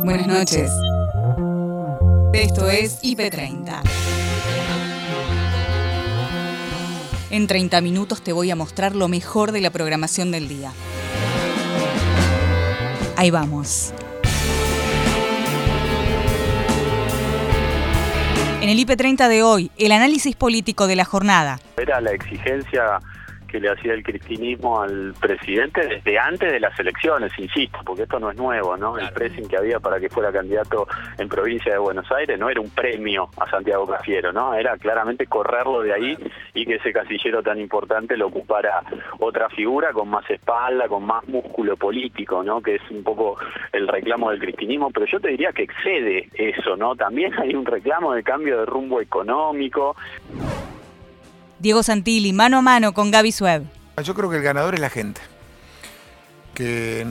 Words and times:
Buenas 0.00 0.26
noches. 0.26 0.70
Esto 2.32 2.68
es 2.68 3.00
IP30. 3.02 3.82
En 7.30 7.46
30 7.46 7.80
minutos 7.80 8.22
te 8.22 8.32
voy 8.32 8.50
a 8.50 8.56
mostrar 8.56 8.96
lo 8.96 9.08
mejor 9.08 9.52
de 9.52 9.60
la 9.60 9.70
programación 9.70 10.32
del 10.32 10.48
día. 10.48 10.72
Ahí 13.16 13.30
vamos. 13.30 13.92
En 18.60 18.68
el 18.68 18.78
IP30 18.78 19.28
de 19.28 19.42
hoy, 19.42 19.70
el 19.76 19.92
análisis 19.92 20.34
político 20.34 20.86
de 20.86 20.96
la 20.96 21.04
jornada. 21.04 21.60
Era 21.76 22.00
la 22.00 22.12
exigencia 22.12 22.98
que 23.52 23.60
le 23.60 23.68
hacía 23.68 23.92
el 23.92 24.02
cristinismo 24.02 24.80
al 24.80 25.12
presidente 25.20 25.86
desde 25.86 26.18
antes 26.18 26.50
de 26.50 26.58
las 26.58 26.78
elecciones, 26.80 27.30
insisto, 27.38 27.80
porque 27.84 28.04
esto 28.04 28.18
no 28.18 28.30
es 28.30 28.36
nuevo, 28.38 28.78
¿no? 28.78 28.96
El 28.96 29.12
pressing 29.12 29.46
que 29.46 29.58
había 29.58 29.78
para 29.78 30.00
que 30.00 30.08
fuera 30.08 30.32
candidato 30.32 30.88
en 31.18 31.28
provincia 31.28 31.70
de 31.70 31.78
Buenos 31.78 32.10
Aires 32.10 32.38
no 32.38 32.48
era 32.48 32.62
un 32.62 32.70
premio 32.70 33.28
a 33.36 33.48
Santiago 33.50 33.86
Cafiero, 33.86 34.32
¿no? 34.32 34.54
Era 34.54 34.78
claramente 34.78 35.26
correrlo 35.26 35.82
de 35.82 35.92
ahí 35.92 36.16
y 36.54 36.64
que 36.64 36.76
ese 36.76 36.94
casillero 36.94 37.42
tan 37.42 37.60
importante 37.60 38.16
lo 38.16 38.28
ocupara 38.28 38.82
otra 39.18 39.50
figura 39.50 39.92
con 39.92 40.08
más 40.08 40.28
espalda, 40.30 40.88
con 40.88 41.04
más 41.04 41.28
músculo 41.28 41.76
político, 41.76 42.42
¿no? 42.42 42.62
Que 42.62 42.76
es 42.76 42.90
un 42.90 43.04
poco 43.04 43.36
el 43.70 43.86
reclamo 43.86 44.30
del 44.30 44.40
cristinismo, 44.40 44.90
pero 44.90 45.04
yo 45.04 45.20
te 45.20 45.28
diría 45.28 45.52
que 45.52 45.64
excede 45.64 46.30
eso, 46.32 46.74
¿no? 46.74 46.96
También 46.96 47.38
hay 47.38 47.54
un 47.54 47.66
reclamo 47.66 48.14
de 48.14 48.22
cambio 48.22 48.60
de 48.60 48.64
rumbo 48.64 48.98
económico. 49.02 49.94
Diego 51.62 51.84
Santilli, 51.84 52.32
mano 52.32 52.58
a 52.58 52.60
mano 52.60 52.92
con 52.92 53.12
Gaby 53.12 53.30
Sueb. 53.30 53.62
Yo 54.02 54.14
creo 54.14 54.28
que 54.28 54.38
el 54.38 54.42
ganador 54.42 54.74
es 54.74 54.80
la 54.80 54.90
gente, 54.90 55.20
que 56.54 57.06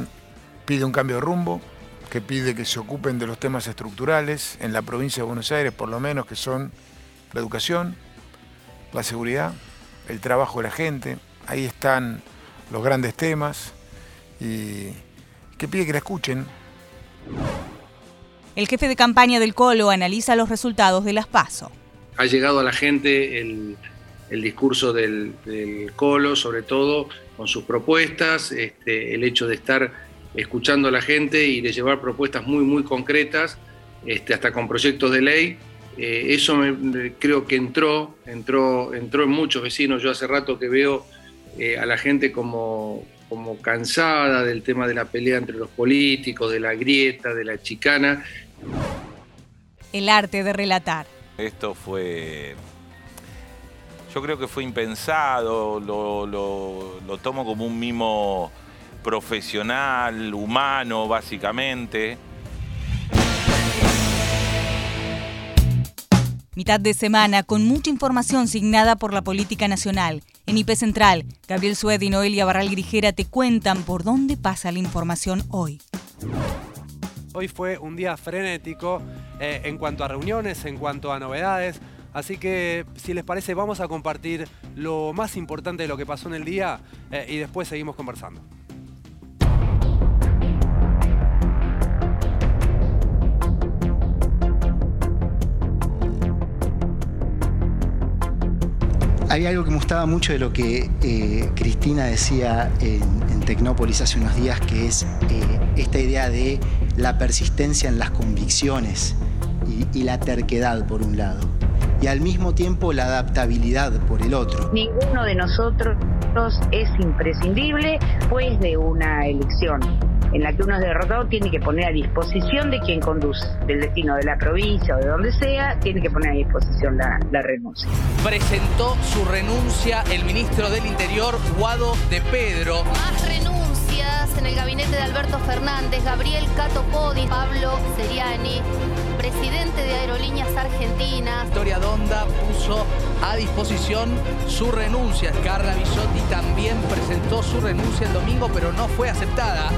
pide 0.66 0.84
un 0.84 0.92
cambio 0.92 1.16
de 1.16 1.22
rumbo, 1.22 1.62
que 2.10 2.20
pide 2.20 2.54
que 2.54 2.66
se 2.66 2.78
ocupen 2.78 3.18
de 3.18 3.28
los 3.28 3.40
temas 3.40 3.68
estructurales 3.68 4.58
en 4.60 4.74
la 4.74 4.82
provincia 4.82 5.24
de 5.24 5.28
Buenos 5.28 5.54
Aires, 5.54 5.72
por 5.72 5.88
lo 5.88 6.02
menos 6.02 6.26
que 6.26 6.36
son 6.36 6.74
la 7.32 7.40
educación, 7.40 7.96
la 8.92 9.04
seguridad, 9.04 9.54
el 10.10 10.20
trabajo 10.20 10.60
de 10.60 10.64
la 10.64 10.72
gente. 10.72 11.18
Ahí 11.48 11.64
están 11.64 12.22
los 12.72 12.84
grandes 12.84 13.14
temas 13.16 13.72
y 14.42 14.90
que 15.58 15.70
pide 15.70 15.86
que 15.86 15.94
la 15.94 16.00
escuchen. 16.00 16.46
El 18.58 18.68
jefe 18.68 18.90
de 18.90 18.98
campaña 18.98 19.40
del 19.40 19.56
Colo 19.56 19.92
analiza 19.92 20.36
los 20.36 20.50
resultados 20.50 21.06
de 21.06 21.14
las 21.14 21.26
PASO. 21.26 21.72
Ha 22.18 22.26
llegado 22.26 22.60
a 22.60 22.64
la 22.64 22.74
gente 22.74 23.40
el 23.40 23.78
el 24.32 24.42
discurso 24.42 24.94
del, 24.94 25.34
Colo, 25.96 26.36
sobre 26.36 26.64
todo 26.64 27.10
con 27.36 27.48
sus 27.48 27.66
propuestas, 27.66 28.52
este, 28.54 29.14
el 29.14 29.24
hecho 29.26 29.46
de 29.46 29.56
estar 29.56 29.92
escuchando 30.34 30.88
a 30.88 30.92
la 30.92 31.02
gente 31.02 31.46
y 31.46 31.60
de 31.60 31.74
llevar 31.74 32.00
propuestas 32.00 32.48
muy, 32.48 32.64
muy 32.64 32.84
concretas, 32.84 33.58
este, 34.06 34.34
hasta 34.34 34.54
con 34.54 34.70
proyectos 34.70 35.12
de 35.12 35.22
ley. 35.22 35.58
Eh, 35.98 36.28
eso 36.30 36.62
creo 37.20 37.46
que 37.46 37.58
entró, 37.58 38.16
entró, 38.26 38.94
entró 38.94 39.24
en 39.24 39.30
muchos 39.30 39.62
vecinos. 39.62 40.02
Yo 40.02 40.10
hace 40.10 40.26
rato 40.28 40.58
que 40.58 40.70
veo 40.70 41.06
eh, 41.60 41.78
a 41.78 41.86
la 41.86 41.98
gente 41.98 42.32
como, 42.32 43.06
como 43.28 43.62
cansada 43.62 44.46
del 44.46 44.64
tema 44.64 44.88
de 44.88 44.94
la 44.94 45.06
pelea 45.06 45.38
entre 45.38 45.58
los 45.58 45.70
políticos, 45.70 46.50
de 46.54 46.62
la 46.62 46.74
grieta, 46.74 47.34
de 47.34 47.44
la 47.44 47.62
chicana. 47.62 48.24
El 49.92 50.08
arte 50.08 50.46
de 50.46 50.54
relatar. 50.54 51.06
Esto 51.38 51.74
fue 51.74 52.56
yo 54.14 54.22
creo 54.22 54.38
que 54.38 54.48
fue 54.48 54.64
impensado, 54.64 55.80
lo, 55.80 57.18
tomo 57.20 57.46
como 57.46 57.66
un 57.66 57.80
mimo 57.80 58.52
profesional, 59.04 60.34
humano, 60.34 61.08
básicamente. 61.08 62.18
Mitad 66.56 66.80
de 66.80 66.94
semana 66.94 67.44
con 67.44 67.66
mucha 67.66 67.90
información 67.90 68.48
signada 68.48 68.98
por 68.98 69.14
la 69.14 69.22
política 69.22 69.68
nacional. 69.68 70.22
En 70.46 70.58
IP 70.58 70.72
Central, 70.72 71.24
Gabriel 71.48 71.78
Sued 71.78 72.02
y 72.02 72.10
Noelia 72.10 72.44
Barral 72.44 72.70
Grijera 72.70 73.14
te 73.14 73.26
cuentan 73.26 73.84
por 73.84 74.04
dónde 74.04 74.36
pasa 74.36 74.72
la 74.72 74.80
información 74.80 75.44
hoy. 75.50 75.82
Hoy 77.34 77.48
fue 77.48 77.78
un 77.78 77.96
día 77.96 78.18
frenético 78.18 79.02
eh, 79.40 79.62
en 79.64 79.78
cuanto 79.78 80.04
a 80.04 80.10
reuniones, 80.10 80.66
en 80.66 80.78
cuanto 80.78 81.14
a 81.14 81.20
novedades. 81.20 81.80
Así 82.14 82.38
que, 82.38 82.86
si 82.96 83.14
les 83.14 83.24
parece, 83.24 83.54
vamos 83.54 83.80
a 83.80 83.88
compartir 83.88 84.48
lo 84.76 85.14
más 85.14 85.38
importante 85.38 85.84
de 85.84 85.88
lo 85.88 85.96
que 85.96 86.06
pasó 86.06 86.28
en 86.28 86.36
el 86.36 86.46
día 86.46 86.80
eh, 87.10 87.26
y 87.30 87.38
después 87.38 87.68
seguimos 87.68 87.96
conversando. 87.96 88.42
Hay 99.30 99.46
algo 99.46 99.64
que 99.64 99.70
me 99.70 99.78
gustaba 99.78 100.06
mucho 100.06 100.34
de 100.34 100.40
lo 100.40 100.52
que 100.52 100.90
eh, 101.02 101.50
Cristina 101.56 102.04
decía 102.04 102.70
en, 102.82 103.40
Tecnópolis 103.46 104.02
hace 104.02 104.20
unos 104.20 104.36
días, 104.36 104.60
que 104.62 104.86
es 104.86 105.04
eh, 105.04 105.60
esta 105.76 106.00
idea 106.00 106.30
de 106.30 106.60
la 106.96 107.18
persistencia 107.18 107.90
en 107.90 107.98
las 107.98 108.12
convicciones 108.12 109.16
y 109.94 110.04
la 110.04 110.20
terquedad, 110.20 110.86
por 110.86 111.02
un 111.02 111.18
lado 111.18 111.40
y 112.02 112.08
al 112.08 112.22
mismo 112.22 112.54
tiempo 112.54 112.94
la 112.94 113.06
adaptabilidad 113.06 113.92
por 114.08 114.22
el 114.22 114.34
otro. 114.34 114.72
Ninguno 114.74 115.24
de 115.24 115.36
nosotros 115.36 115.98
es 116.72 116.90
imprescindible 117.00 118.00
pues 118.30 118.60
de 118.60 118.78
una 118.78 119.28
elección 119.28 119.80
en 120.34 120.44
la 120.44 120.54
que 120.54 120.64
uno 120.64 120.76
es 120.76 120.82
derrotado 120.82 121.28
tiene 121.28 121.52
que 121.52 121.60
poner 121.60 121.86
a 121.88 121.92
disposición 121.92 122.72
de 122.72 122.80
quien 122.80 123.02
conduce, 123.02 123.46
del 123.68 123.82
destino 123.82 124.16
de 124.16 124.24
la 124.24 124.38
provincia 124.38 124.96
o 124.96 125.00
de 125.00 125.08
donde 125.08 125.32
sea, 125.34 125.78
tiene 125.80 126.02
que 126.02 126.10
poner 126.10 126.30
a 126.32 126.34
disposición 126.34 126.98
la, 126.98 127.20
la 127.32 127.42
renuncia. 127.42 127.90
Presentó 128.24 128.96
su 129.04 129.26
renuncia 129.26 130.04
el 130.12 130.24
ministro 130.24 130.70
del 130.70 130.86
Interior, 130.86 131.36
Guado 131.58 131.94
de 132.10 132.22
Pedro. 132.22 132.84
Más 132.86 133.28
renuncias 133.28 134.38
en 134.38 134.46
el 134.46 134.56
gabinete 134.56 134.92
de 134.92 135.02
Alberto 135.02 135.38
Fernández, 135.40 136.04
Gabriel 136.06 136.46
Cato 136.56 136.82
Podi, 136.94 137.28
Pablo 137.28 137.78
Seriani 137.98 138.62
presidente 139.22 139.84
de 139.84 139.94
Aerolíneas 139.94 140.58
Argentinas. 140.58 141.46
Victoria 141.46 141.78
Donda 141.78 142.26
puso 142.26 142.88
a 143.22 143.36
disposición 143.36 144.10
su 144.48 144.72
renuncia. 144.72 145.32
Carla 145.44 145.76
Bisotti 145.76 146.22
también 146.28 146.76
presentó 146.90 147.44
su 147.44 147.62
renuncia 147.62 148.08
el 148.08 148.14
domingo, 148.14 148.50
pero 148.52 148.74
no 148.74 148.88
fue 148.88 149.12
aceptada. 149.12 149.70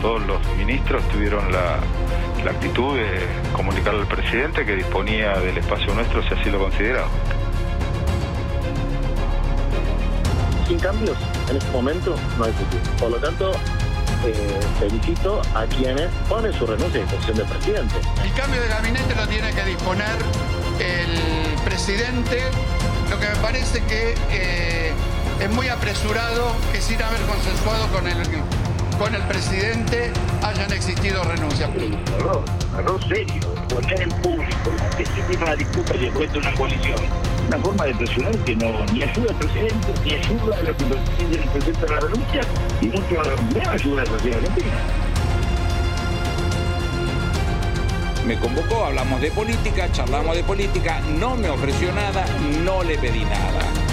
Todos 0.00 0.24
los 0.24 0.38
ministros 0.56 1.02
tuvieron 1.08 1.50
la, 1.50 1.80
actitud 2.48 2.96
de 2.96 3.26
comunicar 3.52 3.96
al 3.96 4.06
presidente 4.06 4.64
que 4.64 4.76
disponía 4.76 5.32
del 5.40 5.58
espacio 5.58 5.92
nuestro 5.94 6.22
si 6.22 6.34
así 6.34 6.48
lo 6.48 6.60
consideraba. 6.60 7.08
Sin 10.68 10.78
cambios, 10.78 11.16
en 11.50 11.56
este 11.56 11.70
momento 11.72 12.14
no 12.38 12.44
hay 12.44 12.52
futuro. 12.52 12.96
Por 13.00 13.10
lo 13.10 13.16
tanto, 13.16 13.50
eh, 14.26 14.60
felicito 14.78 15.42
a 15.54 15.66
quienes 15.66 16.10
ponen 16.28 16.52
su 16.52 16.66
renuncia 16.66 17.00
a 17.00 17.04
disposición 17.04 17.36
del 17.36 17.46
presidente. 17.46 17.94
El 18.22 18.32
cambio 18.32 18.60
de 18.60 18.68
gabinete 18.68 19.14
lo 19.14 19.26
tiene 19.28 19.52
que 19.52 19.64
disponer 19.64 20.16
el 20.78 21.62
presidente. 21.64 22.42
Lo 23.10 23.18
que 23.20 23.28
me 23.28 23.36
parece 23.36 23.82
que 23.84 24.14
eh, 24.30 24.92
es 25.40 25.50
muy 25.50 25.68
apresurado 25.68 26.54
que 26.72 26.80
sin 26.80 27.02
haber 27.02 27.20
consensuado 27.22 27.86
con 27.88 28.06
el, 28.08 28.16
con 28.98 29.14
el 29.14 29.22
presidente 29.22 30.12
hayan 30.42 30.72
existido 30.72 31.22
renuncias. 31.24 31.70
Error, 32.18 32.44
error 32.78 33.08
serio. 33.08 33.54
Poner 33.68 34.02
en 34.02 34.10
público 34.22 34.70
que 34.96 35.06
se 35.06 35.22
tiene 35.22 35.44
una 35.44 35.56
disputa 35.56 35.94
y 35.96 35.98
después 35.98 36.32
de 36.32 36.38
una 36.38 36.54
coalición 36.54 37.00
una 37.48 37.58
forma 37.58 37.84
de 37.84 37.94
presionar 37.94 38.36
que 38.38 38.56
no 38.56 38.84
ni 38.92 39.02
ayuda 39.02 39.30
al 39.30 39.36
presidente, 39.36 39.94
ni 40.04 40.12
ayuda 40.14 40.56
a 40.56 40.62
lo 40.62 40.76
que 40.76 40.84
el 40.84 41.48
presidente 41.50 41.86
de 41.86 41.88
la 41.88 42.00
renuncia, 42.00 42.40
y 42.80 42.86
mucho 42.86 43.40
menos 43.52 43.68
ayuda 43.68 44.02
al 44.02 44.08
presidente 44.08 44.48
argentino. 44.48 45.04
Me 48.26 48.38
convocó, 48.38 48.86
hablamos 48.86 49.20
de 49.20 49.30
política, 49.30 49.92
charlamos 49.92 50.34
de 50.34 50.44
política, 50.44 51.00
no 51.18 51.36
me 51.36 51.50
ofreció 51.50 51.92
nada, 51.92 52.24
no 52.64 52.82
le 52.82 52.96
pedí 52.96 53.24
nada. 53.24 53.83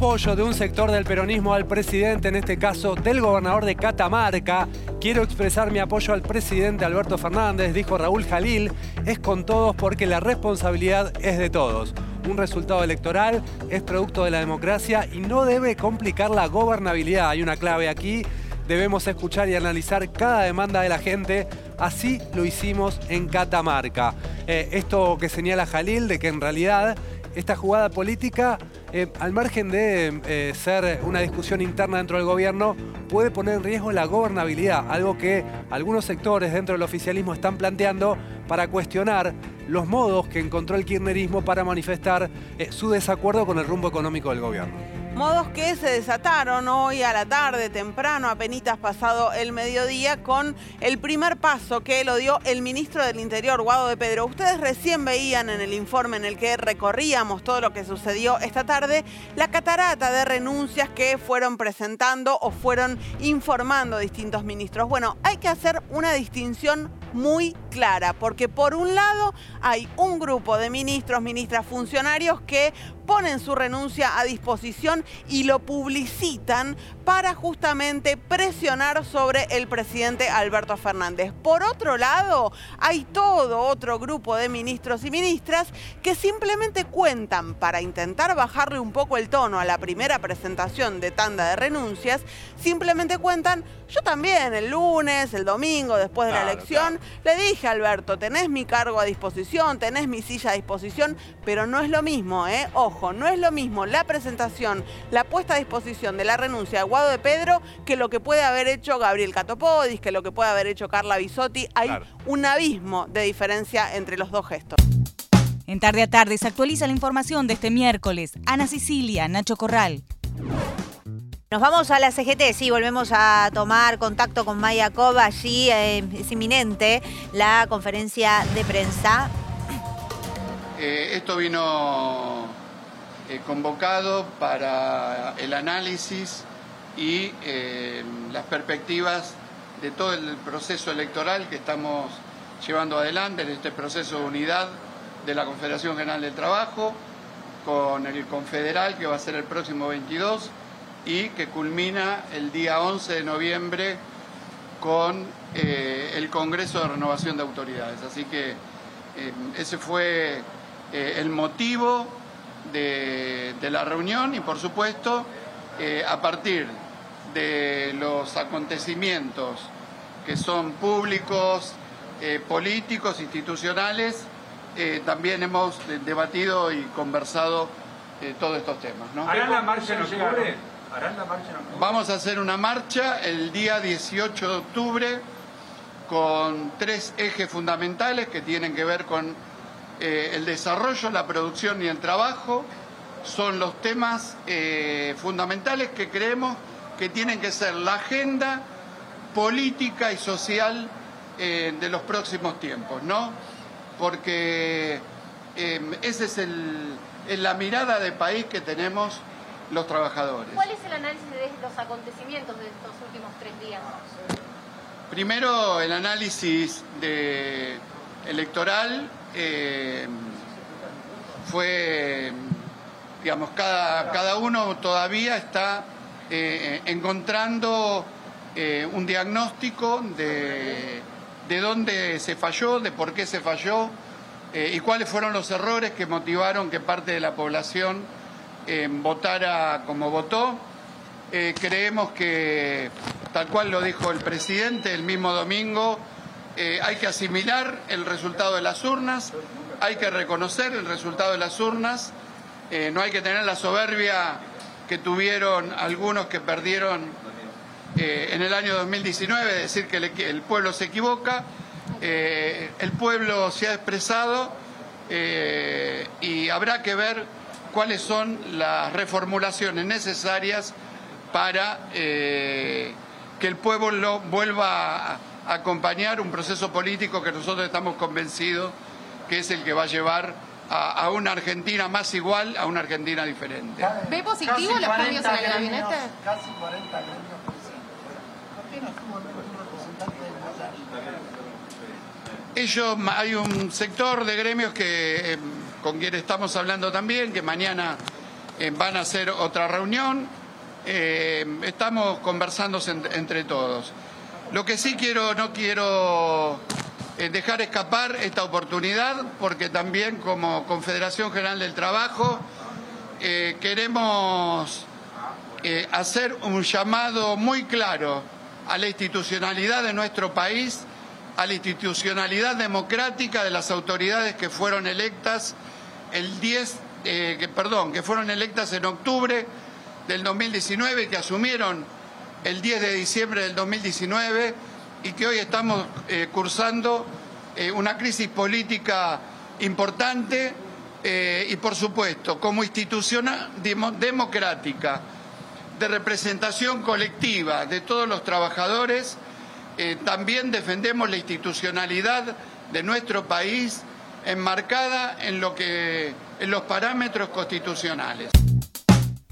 Apoyo 0.00 0.34
de 0.34 0.42
un 0.42 0.54
sector 0.54 0.90
del 0.90 1.04
peronismo 1.04 1.52
al 1.52 1.66
presidente, 1.66 2.28
en 2.28 2.36
este 2.36 2.56
caso 2.56 2.94
del 2.94 3.20
gobernador 3.20 3.66
de 3.66 3.76
Catamarca. 3.76 4.66
Quiero 4.98 5.22
expresar 5.22 5.70
mi 5.70 5.78
apoyo 5.78 6.14
al 6.14 6.22
presidente 6.22 6.86
Alberto 6.86 7.18
Fernández, 7.18 7.74
dijo 7.74 7.98
Raúl 7.98 8.24
Jalil. 8.24 8.72
Es 9.04 9.18
con 9.18 9.44
todos 9.44 9.76
porque 9.76 10.06
la 10.06 10.18
responsabilidad 10.18 11.12
es 11.20 11.36
de 11.36 11.50
todos. 11.50 11.92
Un 12.26 12.38
resultado 12.38 12.82
electoral 12.82 13.42
es 13.68 13.82
producto 13.82 14.24
de 14.24 14.30
la 14.30 14.40
democracia 14.40 15.06
y 15.12 15.18
no 15.18 15.44
debe 15.44 15.76
complicar 15.76 16.30
la 16.30 16.46
gobernabilidad. 16.46 17.28
Hay 17.28 17.42
una 17.42 17.56
clave 17.56 17.90
aquí 17.90 18.22
debemos 18.70 19.04
escuchar 19.08 19.48
y 19.48 19.56
analizar 19.56 20.12
cada 20.12 20.42
demanda 20.42 20.80
de 20.80 20.88
la 20.88 20.98
gente. 20.98 21.48
Así 21.76 22.20
lo 22.36 22.44
hicimos 22.44 23.00
en 23.08 23.26
Catamarca. 23.26 24.14
Eh, 24.46 24.68
esto 24.70 25.18
que 25.18 25.28
señala 25.28 25.66
Jalil 25.66 26.06
de 26.06 26.20
que 26.20 26.28
en 26.28 26.40
realidad 26.40 26.96
esta 27.34 27.56
jugada 27.56 27.90
política, 27.90 28.58
eh, 28.92 29.08
al 29.20 29.32
margen 29.32 29.68
de 29.68 30.20
eh, 30.26 30.52
ser 30.54 31.00
una 31.04 31.20
discusión 31.20 31.60
interna 31.60 31.98
dentro 31.98 32.16
del 32.16 32.26
gobierno, 32.26 32.76
puede 33.08 33.30
poner 33.30 33.56
en 33.56 33.64
riesgo 33.64 33.92
la 33.92 34.04
gobernabilidad, 34.04 34.90
algo 34.90 35.16
que 35.16 35.44
algunos 35.70 36.04
sectores 36.04 36.52
dentro 36.52 36.74
del 36.74 36.82
oficialismo 36.82 37.34
están 37.34 37.56
planteando 37.56 38.16
para 38.48 38.68
cuestionar 38.68 39.34
los 39.68 39.86
modos 39.86 40.28
que 40.28 40.40
encontró 40.40 40.76
el 40.76 40.84
kirchnerismo 40.84 41.42
para 41.42 41.64
manifestar 41.64 42.28
su 42.70 42.90
desacuerdo 42.90 43.46
con 43.46 43.58
el 43.58 43.66
rumbo 43.66 43.88
económico 43.88 44.30
del 44.30 44.40
gobierno. 44.40 44.99
Modos 45.14 45.48
que 45.48 45.76
se 45.76 45.90
desataron 45.90 46.66
hoy 46.68 47.02
a 47.02 47.12
la 47.12 47.26
tarde, 47.26 47.68
temprano, 47.68 48.30
apenas 48.30 48.78
pasado 48.78 49.32
el 49.32 49.52
mediodía, 49.52 50.22
con 50.22 50.56
el 50.80 50.98
primer 50.98 51.36
paso 51.36 51.82
que 51.82 52.04
lo 52.04 52.16
dio 52.16 52.38
el 52.44 52.62
ministro 52.62 53.04
del 53.04 53.20
Interior, 53.20 53.60
Guado 53.60 53.88
de 53.88 53.96
Pedro. 53.96 54.26
Ustedes 54.26 54.58
recién 54.58 55.04
veían 55.04 55.50
en 55.50 55.60
el 55.60 55.74
informe 55.74 56.16
en 56.16 56.24
el 56.24 56.38
que 56.38 56.56
recorríamos 56.56 57.44
todo 57.44 57.60
lo 57.60 57.72
que 57.72 57.84
sucedió 57.84 58.38
esta 58.38 58.64
tarde, 58.64 59.04
la 59.36 59.50
catarata 59.50 60.10
de 60.10 60.24
renuncias 60.24 60.88
que 60.88 61.18
fueron 61.18 61.58
presentando 61.58 62.38
o 62.40 62.50
fueron 62.50 62.98
informando 63.18 63.98
distintos 63.98 64.44
ministros. 64.44 64.88
Bueno, 64.88 65.18
hay 65.22 65.36
que 65.36 65.48
hacer 65.48 65.82
una 65.90 66.12
distinción 66.12 66.90
muy 67.12 67.56
clara, 67.70 68.12
porque 68.12 68.48
por 68.48 68.74
un 68.74 68.94
lado 68.94 69.34
hay 69.60 69.88
un 69.96 70.18
grupo 70.18 70.56
de 70.56 70.70
ministros, 70.70 71.20
ministras, 71.20 71.66
funcionarios 71.66 72.40
que 72.42 72.72
ponen 73.10 73.40
su 73.40 73.56
renuncia 73.56 74.20
a 74.20 74.22
disposición 74.22 75.04
y 75.28 75.42
lo 75.42 75.58
publicitan 75.58 76.76
para 77.04 77.34
justamente 77.34 78.16
presionar 78.16 79.04
sobre 79.04 79.48
el 79.50 79.66
presidente 79.66 80.28
Alberto 80.28 80.76
Fernández. 80.76 81.32
Por 81.42 81.64
otro 81.64 81.96
lado, 81.96 82.52
hay 82.78 83.02
todo 83.02 83.62
otro 83.62 83.98
grupo 83.98 84.36
de 84.36 84.48
ministros 84.48 85.04
y 85.04 85.10
ministras 85.10 85.66
que 86.04 86.14
simplemente 86.14 86.84
cuentan 86.84 87.54
para 87.54 87.80
intentar 87.80 88.36
bajarle 88.36 88.78
un 88.78 88.92
poco 88.92 89.16
el 89.16 89.28
tono 89.28 89.58
a 89.58 89.64
la 89.64 89.78
primera 89.78 90.20
presentación 90.20 91.00
de 91.00 91.10
tanda 91.10 91.50
de 91.50 91.56
renuncias, 91.56 92.20
simplemente 92.62 93.18
cuentan, 93.18 93.64
yo 93.88 94.02
también 94.02 94.54
el 94.54 94.70
lunes, 94.70 95.34
el 95.34 95.44
domingo, 95.44 95.96
después 95.96 96.28
de 96.28 96.34
la 96.34 96.42
elección, 96.42 97.00
le 97.24 97.34
dije 97.34 97.66
a 97.66 97.72
Alberto, 97.72 98.20
tenés 98.20 98.48
mi 98.48 98.64
cargo 98.64 99.00
a 99.00 99.04
disposición, 99.04 99.80
tenés 99.80 100.06
mi 100.06 100.22
silla 100.22 100.50
a 100.50 100.54
disposición, 100.54 101.16
pero 101.44 101.66
no 101.66 101.80
es 101.80 101.90
lo 101.90 102.02
mismo, 102.02 102.46
¿eh? 102.46 102.68
Ojo, 102.74 102.99
no 103.00 103.26
es 103.26 103.38
lo 103.38 103.50
mismo 103.50 103.86
la 103.86 104.04
presentación, 104.04 104.84
la 105.10 105.24
puesta 105.24 105.54
a 105.54 105.58
disposición 105.58 106.16
de 106.18 106.24
la 106.24 106.36
renuncia 106.36 106.84
de 106.84 106.90
de 107.10 107.18
Pedro 107.18 107.62
que 107.86 107.96
lo 107.96 108.10
que 108.10 108.20
puede 108.20 108.42
haber 108.42 108.68
hecho 108.68 108.98
Gabriel 108.98 109.32
Catopodis, 109.32 110.00
que 110.00 110.12
lo 110.12 110.22
que 110.22 110.32
puede 110.32 110.50
haber 110.50 110.66
hecho 110.66 110.88
Carla 110.88 111.16
Bisotti. 111.16 111.66
Hay 111.74 111.90
un 112.26 112.44
abismo 112.44 113.06
de 113.06 113.22
diferencia 113.22 113.96
entre 113.96 114.18
los 114.18 114.30
dos 114.30 114.46
gestos. 114.46 114.76
En 115.66 115.80
tarde 115.80 116.02
a 116.02 116.10
tarde 116.10 116.36
se 116.36 116.46
actualiza 116.46 116.86
la 116.86 116.92
información 116.92 117.46
de 117.46 117.54
este 117.54 117.70
miércoles. 117.70 118.32
Ana 118.44 118.66
Sicilia, 118.66 119.28
Nacho 119.28 119.56
Corral. 119.56 120.02
Nos 121.50 121.60
vamos 121.60 121.90
a 121.90 121.98
la 121.98 122.12
CGT, 122.12 122.52
sí, 122.54 122.70
volvemos 122.70 123.10
a 123.12 123.50
tomar 123.52 123.98
contacto 123.98 124.44
con 124.44 124.58
Maya 124.58 124.90
Cova. 124.90 125.24
Allí 125.24 125.70
eh, 125.70 126.04
es 126.14 126.30
inminente 126.30 127.02
la 127.32 127.66
conferencia 127.68 128.44
de 128.54 128.64
prensa. 128.64 129.30
Eh, 130.78 131.16
esto 131.16 131.36
vino 131.36 132.49
eh, 133.30 133.40
convocado 133.46 134.26
para 134.40 135.34
el 135.38 135.54
análisis 135.54 136.42
y 136.96 137.30
eh, 137.44 138.02
las 138.32 138.44
perspectivas 138.46 139.34
de 139.80 139.92
todo 139.92 140.14
el 140.14 140.34
proceso 140.38 140.90
electoral 140.90 141.48
que 141.48 141.54
estamos 141.54 142.10
llevando 142.66 142.98
adelante 142.98 143.42
en 143.42 143.50
este 143.50 143.70
proceso 143.70 144.18
de 144.18 144.24
unidad 144.24 144.66
de 145.26 145.36
la 145.36 145.44
Confederación 145.44 145.96
General 145.96 146.20
del 146.20 146.34
Trabajo, 146.34 146.92
con 147.64 148.04
el 148.04 148.26
confederal 148.26 148.98
que 148.98 149.06
va 149.06 149.14
a 149.14 149.20
ser 149.20 149.36
el 149.36 149.44
próximo 149.44 149.86
22 149.86 150.50
y 151.06 151.28
que 151.28 151.46
culmina 151.46 152.24
el 152.34 152.50
día 152.50 152.80
11 152.80 153.12
de 153.12 153.22
noviembre 153.22 153.96
con 154.80 155.24
eh, 155.54 156.14
el 156.16 156.30
Congreso 156.30 156.80
de 156.80 156.88
Renovación 156.88 157.36
de 157.36 157.44
Autoridades. 157.44 158.02
Así 158.02 158.24
que 158.24 158.56
ese 159.56 159.78
fue 159.78 160.42
el 160.92 161.28
motivo 161.28 162.19
de, 162.72 163.54
de, 163.60 163.70
la 163.70 163.84
reunión 163.84 164.34
y 164.34 164.40
por 164.40 164.58
supuesto 164.58 165.24
a 166.06 166.20
partir 166.20 166.66
de 167.32 167.94
los 167.98 168.36
acontecimientos 168.36 169.60
que 170.26 170.36
son 170.36 170.72
públicos, 170.72 171.72
eh, 172.20 172.40
políticos, 172.46 173.20
institucionales, 173.20 174.24
eh, 174.76 175.02
también 175.04 175.42
hemos 175.42 175.76
debatido 176.04 176.70
y 176.70 176.82
conversado 176.94 177.68
eh, 178.20 178.34
todos 178.38 178.58
estos 178.58 178.78
temas. 178.80 179.08
¿Harán 179.28 179.50
la 179.50 179.62
marcha 179.62 179.94
en 179.94 180.02
octubre? 180.02 180.54
Vamos 181.78 182.10
a 182.10 182.14
hacer 182.14 182.40
una 182.40 182.56
marcha 182.56 183.20
el 183.20 183.52
día 183.52 183.80
18 183.80 184.48
de 184.48 184.56
octubre 184.56 185.20
con 186.08 186.72
tres 186.78 187.14
ejes 187.16 187.48
fundamentales 187.48 188.28
que 188.28 188.42
tienen 188.42 188.74
que 188.74 188.84
ver 188.84 189.04
con 189.04 189.34
el 190.00 190.44
desarrollo, 190.44 191.10
la 191.10 191.26
producción 191.26 191.82
y 191.82 191.88
el 191.88 191.98
trabajo. 191.98 192.64
Son 193.24 193.58
los 193.58 193.80
temas 193.82 194.36
fundamentales 195.16 195.90
que 195.90 196.08
creemos 196.08 196.56
que 197.00 197.08
tienen 197.08 197.40
que 197.40 197.50
ser 197.50 197.74
la 197.74 197.94
agenda 197.94 198.62
política 199.34 200.12
y 200.12 200.18
social 200.18 200.88
eh, 201.38 201.72
de 201.80 201.88
los 201.88 202.02
próximos 202.02 202.60
tiempos, 202.60 203.02
¿no? 203.02 203.32
Porque 203.98 205.00
eh, 205.56 205.98
esa 206.02 206.24
es 206.24 206.36
el, 206.36 206.98
la 207.38 207.54
mirada 207.54 207.98
de 207.98 208.12
país 208.12 208.44
que 208.44 208.60
tenemos 208.60 209.18
los 209.70 209.86
trabajadores. 209.86 210.50
¿Cuál 210.54 210.70
es 210.70 210.84
el 210.84 210.92
análisis 210.92 211.30
de 211.30 211.50
los 211.62 211.78
acontecimientos 211.78 212.58
de 212.58 212.66
estos 212.66 212.92
últimos 213.06 213.30
tres 213.40 213.58
días? 213.60 213.80
Primero, 215.08 215.80
el 215.80 215.92
análisis 215.92 216.82
de, 217.00 217.78
electoral 218.26 219.08
eh, 219.34 220.06
fue, 221.46 222.32
digamos, 223.22 223.50
cada, 223.50 224.10
cada 224.10 224.36
uno 224.36 224.76
todavía 224.76 225.36
está 225.36 225.84
eh, 226.30 226.80
encontrando 226.86 228.04
eh, 228.54 228.88
un 228.92 229.06
diagnóstico 229.06 230.02
de, 230.16 231.00
de, 231.48 231.60
dónde 231.60 232.18
se 232.18 232.36
falló, 232.36 232.80
de 232.80 232.92
por 232.92 233.12
qué 233.12 233.26
se 233.26 233.40
falló 233.40 233.90
y 234.52 234.80
cuáles 234.80 235.08
fueron 235.08 235.32
los 235.32 235.48
errores 235.52 235.92
que 235.92 236.06
motivaron 236.06 236.70
que 236.70 236.80
parte 236.80 237.12
de 237.12 237.20
la 237.20 237.36
población 237.36 238.02
votara 239.00 239.84
como 239.86 240.10
votó. 240.10 240.58
creemos 241.30 242.10
que, 242.10 242.90
tal 243.32 243.46
cual 243.46 243.70
lo 243.70 243.80
dijo 243.80 244.10
el 244.10 244.18
presidente 244.18 244.92
el 244.92 245.04
mismo 245.04 245.32
domingo, 245.32 246.00
hay 246.56 246.96
que 246.96 247.06
asimilar 247.06 247.78
el 247.88 248.04
resultado 248.04 248.54
de 248.54 248.62
las 248.62 248.84
urnas, 248.84 249.32
hay 249.80 249.96
que 249.96 250.10
reconocer 250.10 250.72
el 250.72 250.84
resultado 250.84 251.32
de 251.32 251.38
las 251.38 251.58
urnas, 251.60 252.12
no 252.92 253.00
hay 253.00 253.10
que 253.10 253.22
tener 253.22 253.44
la 253.44 253.56
soberbia 253.56 254.38
que 254.90 254.98
tuvieron 254.98 255.72
algunos 255.72 256.26
que 256.26 256.40
perdieron 256.40 257.02
eh, 257.96 258.30
en 258.32 258.42
el 258.42 258.52
año 258.52 258.74
2019, 258.74 259.54
decir 259.54 259.86
que 259.86 259.98
el, 259.98 260.42
pueblo 260.42 260.72
se 260.72 260.86
equivoca, 260.86 261.44
eh, 262.00 262.70
el 262.80 262.90
pueblo 262.90 263.52
se 263.52 263.68
ha 263.68 263.74
expresado 263.74 264.52
eh, 265.08 266.08
y 266.20 266.48
habrá 266.48 266.82
que 266.82 266.96
ver 266.96 267.24
cuáles 267.72 268.00
son 268.00 268.36
las 268.58 268.92
reformulaciones 268.92 269.86
necesarias 269.86 270.74
para 271.32 271.78
que 271.92 272.94
el 273.42 273.56
pueblo 273.56 274.18
vuelva 274.28 275.12
a 275.12 275.18
acompañar 275.50 276.20
un 276.20 276.30
proceso 276.30 276.72
político 276.72 277.22
que 277.22 277.32
nosotros 277.32 277.66
estamos 277.66 277.96
convencidos 277.96 278.70
que 279.28 279.40
es 279.40 279.50
el 279.50 279.62
que 279.62 279.72
va 279.72 279.84
a 279.84 279.86
llevar 279.86 280.34
a, 280.70 281.10
una 281.10 281.32
Argentina 281.32 281.88
más 281.88 282.14
igual, 282.14 282.56
a 282.56 282.66
una 282.66 282.80
Argentina 282.80 283.24
diferente. 283.24 283.84
¿Ve 284.08 284.22
positivo 284.22 284.78
los 284.78 284.88
cambios 284.88 285.24
en 285.24 285.34
el 285.34 285.52
gabinete? 285.52 285.96
Casi 286.24 286.50
40 286.50 287.02
Ellos, 292.54 292.98
hay 293.16 293.34
un 293.34 293.72
sector 293.72 294.24
de 294.24 294.36
gremios 294.36 294.72
que, 294.72 295.32
em, 295.32 295.40
con 295.82 295.98
quien 295.98 296.14
estamos 296.14 296.54
hablando 296.56 296.92
también, 296.92 297.32
que 297.32 297.42
mañana 297.42 297.96
em, 298.58 298.76
van 298.76 298.96
a 298.96 299.00
hacer 299.00 299.30
otra 299.30 299.66
reunión. 299.66 300.28
Em, 300.86 301.64
estamos 301.64 302.18
conversando 302.20 302.80
entre 303.12 303.44
todos. 303.44 303.92
Lo 304.52 304.64
que 304.64 304.76
sí 304.76 304.96
quiero, 304.96 305.34
no 305.34 305.52
quiero 305.52 306.58
eh, 307.18 307.28
dejar 307.28 307.60
escapar 307.60 308.16
esta 308.16 308.42
oportunidad 308.42 309.24
porque 309.38 309.68
también 309.68 310.16
como 310.16 310.66
Confederación 310.66 311.30
General 311.32 311.58
del 311.58 311.74
Trabajo 311.74 312.40
eh, 313.20 313.58
queremos 313.60 314.86
eh, 315.62 315.86
hacer 315.92 316.34
un 316.42 316.62
llamado 316.62 317.36
muy 317.36 317.64
claro 317.64 318.22
a 318.66 318.78
la 318.78 318.88
institucionalidad 318.88 319.82
de 319.82 319.92
nuestro 319.92 320.32
país, 320.32 320.80
a 321.36 321.44
la 321.44 321.52
institucionalidad 321.52 322.56
democrática 322.56 323.44
de 323.44 323.50
las 323.50 323.70
autoridades 323.70 324.36
que 324.36 324.48
fueron 324.48 324.86
electas 324.86 325.54
el 326.12 326.40
10, 326.40 326.76
eh, 327.04 327.36
que, 327.38 327.48
perdón, 327.48 327.92
que 327.92 328.02
fueron 328.02 328.30
electas 328.30 328.72
en 328.72 328.86
octubre 328.86 329.46
del 330.08 330.22
2019, 330.22 331.08
que 331.08 331.18
asumieron 331.18 331.84
el 332.44 332.62
10 332.62 332.80
de 332.80 332.94
diciembre 332.94 333.42
del 333.42 333.54
2019 333.54 334.54
y 335.02 335.12
que 335.12 335.26
hoy 335.26 335.38
estamos 335.38 335.86
eh, 336.08 336.28
cursando 336.32 337.06
eh, 337.56 337.70
una 337.70 337.96
crisis 337.96 338.28
política 338.28 339.20
importante 339.60 340.54
y, 341.02 341.56
por 341.56 341.74
supuesto, 341.74 342.38
como 342.38 342.62
institución 342.62 343.30
democrática 343.62 345.00
de 345.78 345.88
representación 345.88 346.82
colectiva 346.82 347.64
de 347.64 347.80
todos 347.80 348.06
los 348.06 348.22
trabajadores, 348.22 349.16
también 350.04 350.50
defendemos 350.50 351.08
la 351.08 351.16
institucionalidad 351.16 352.36
de 352.70 352.82
nuestro 352.82 353.26
país 353.26 353.82
enmarcada 354.26 355.16
en, 355.20 355.40
lo 355.40 355.54
que, 355.54 356.12
en 356.38 356.50
los 356.50 356.62
parámetros 356.62 357.30
constitucionales. 357.30 358.30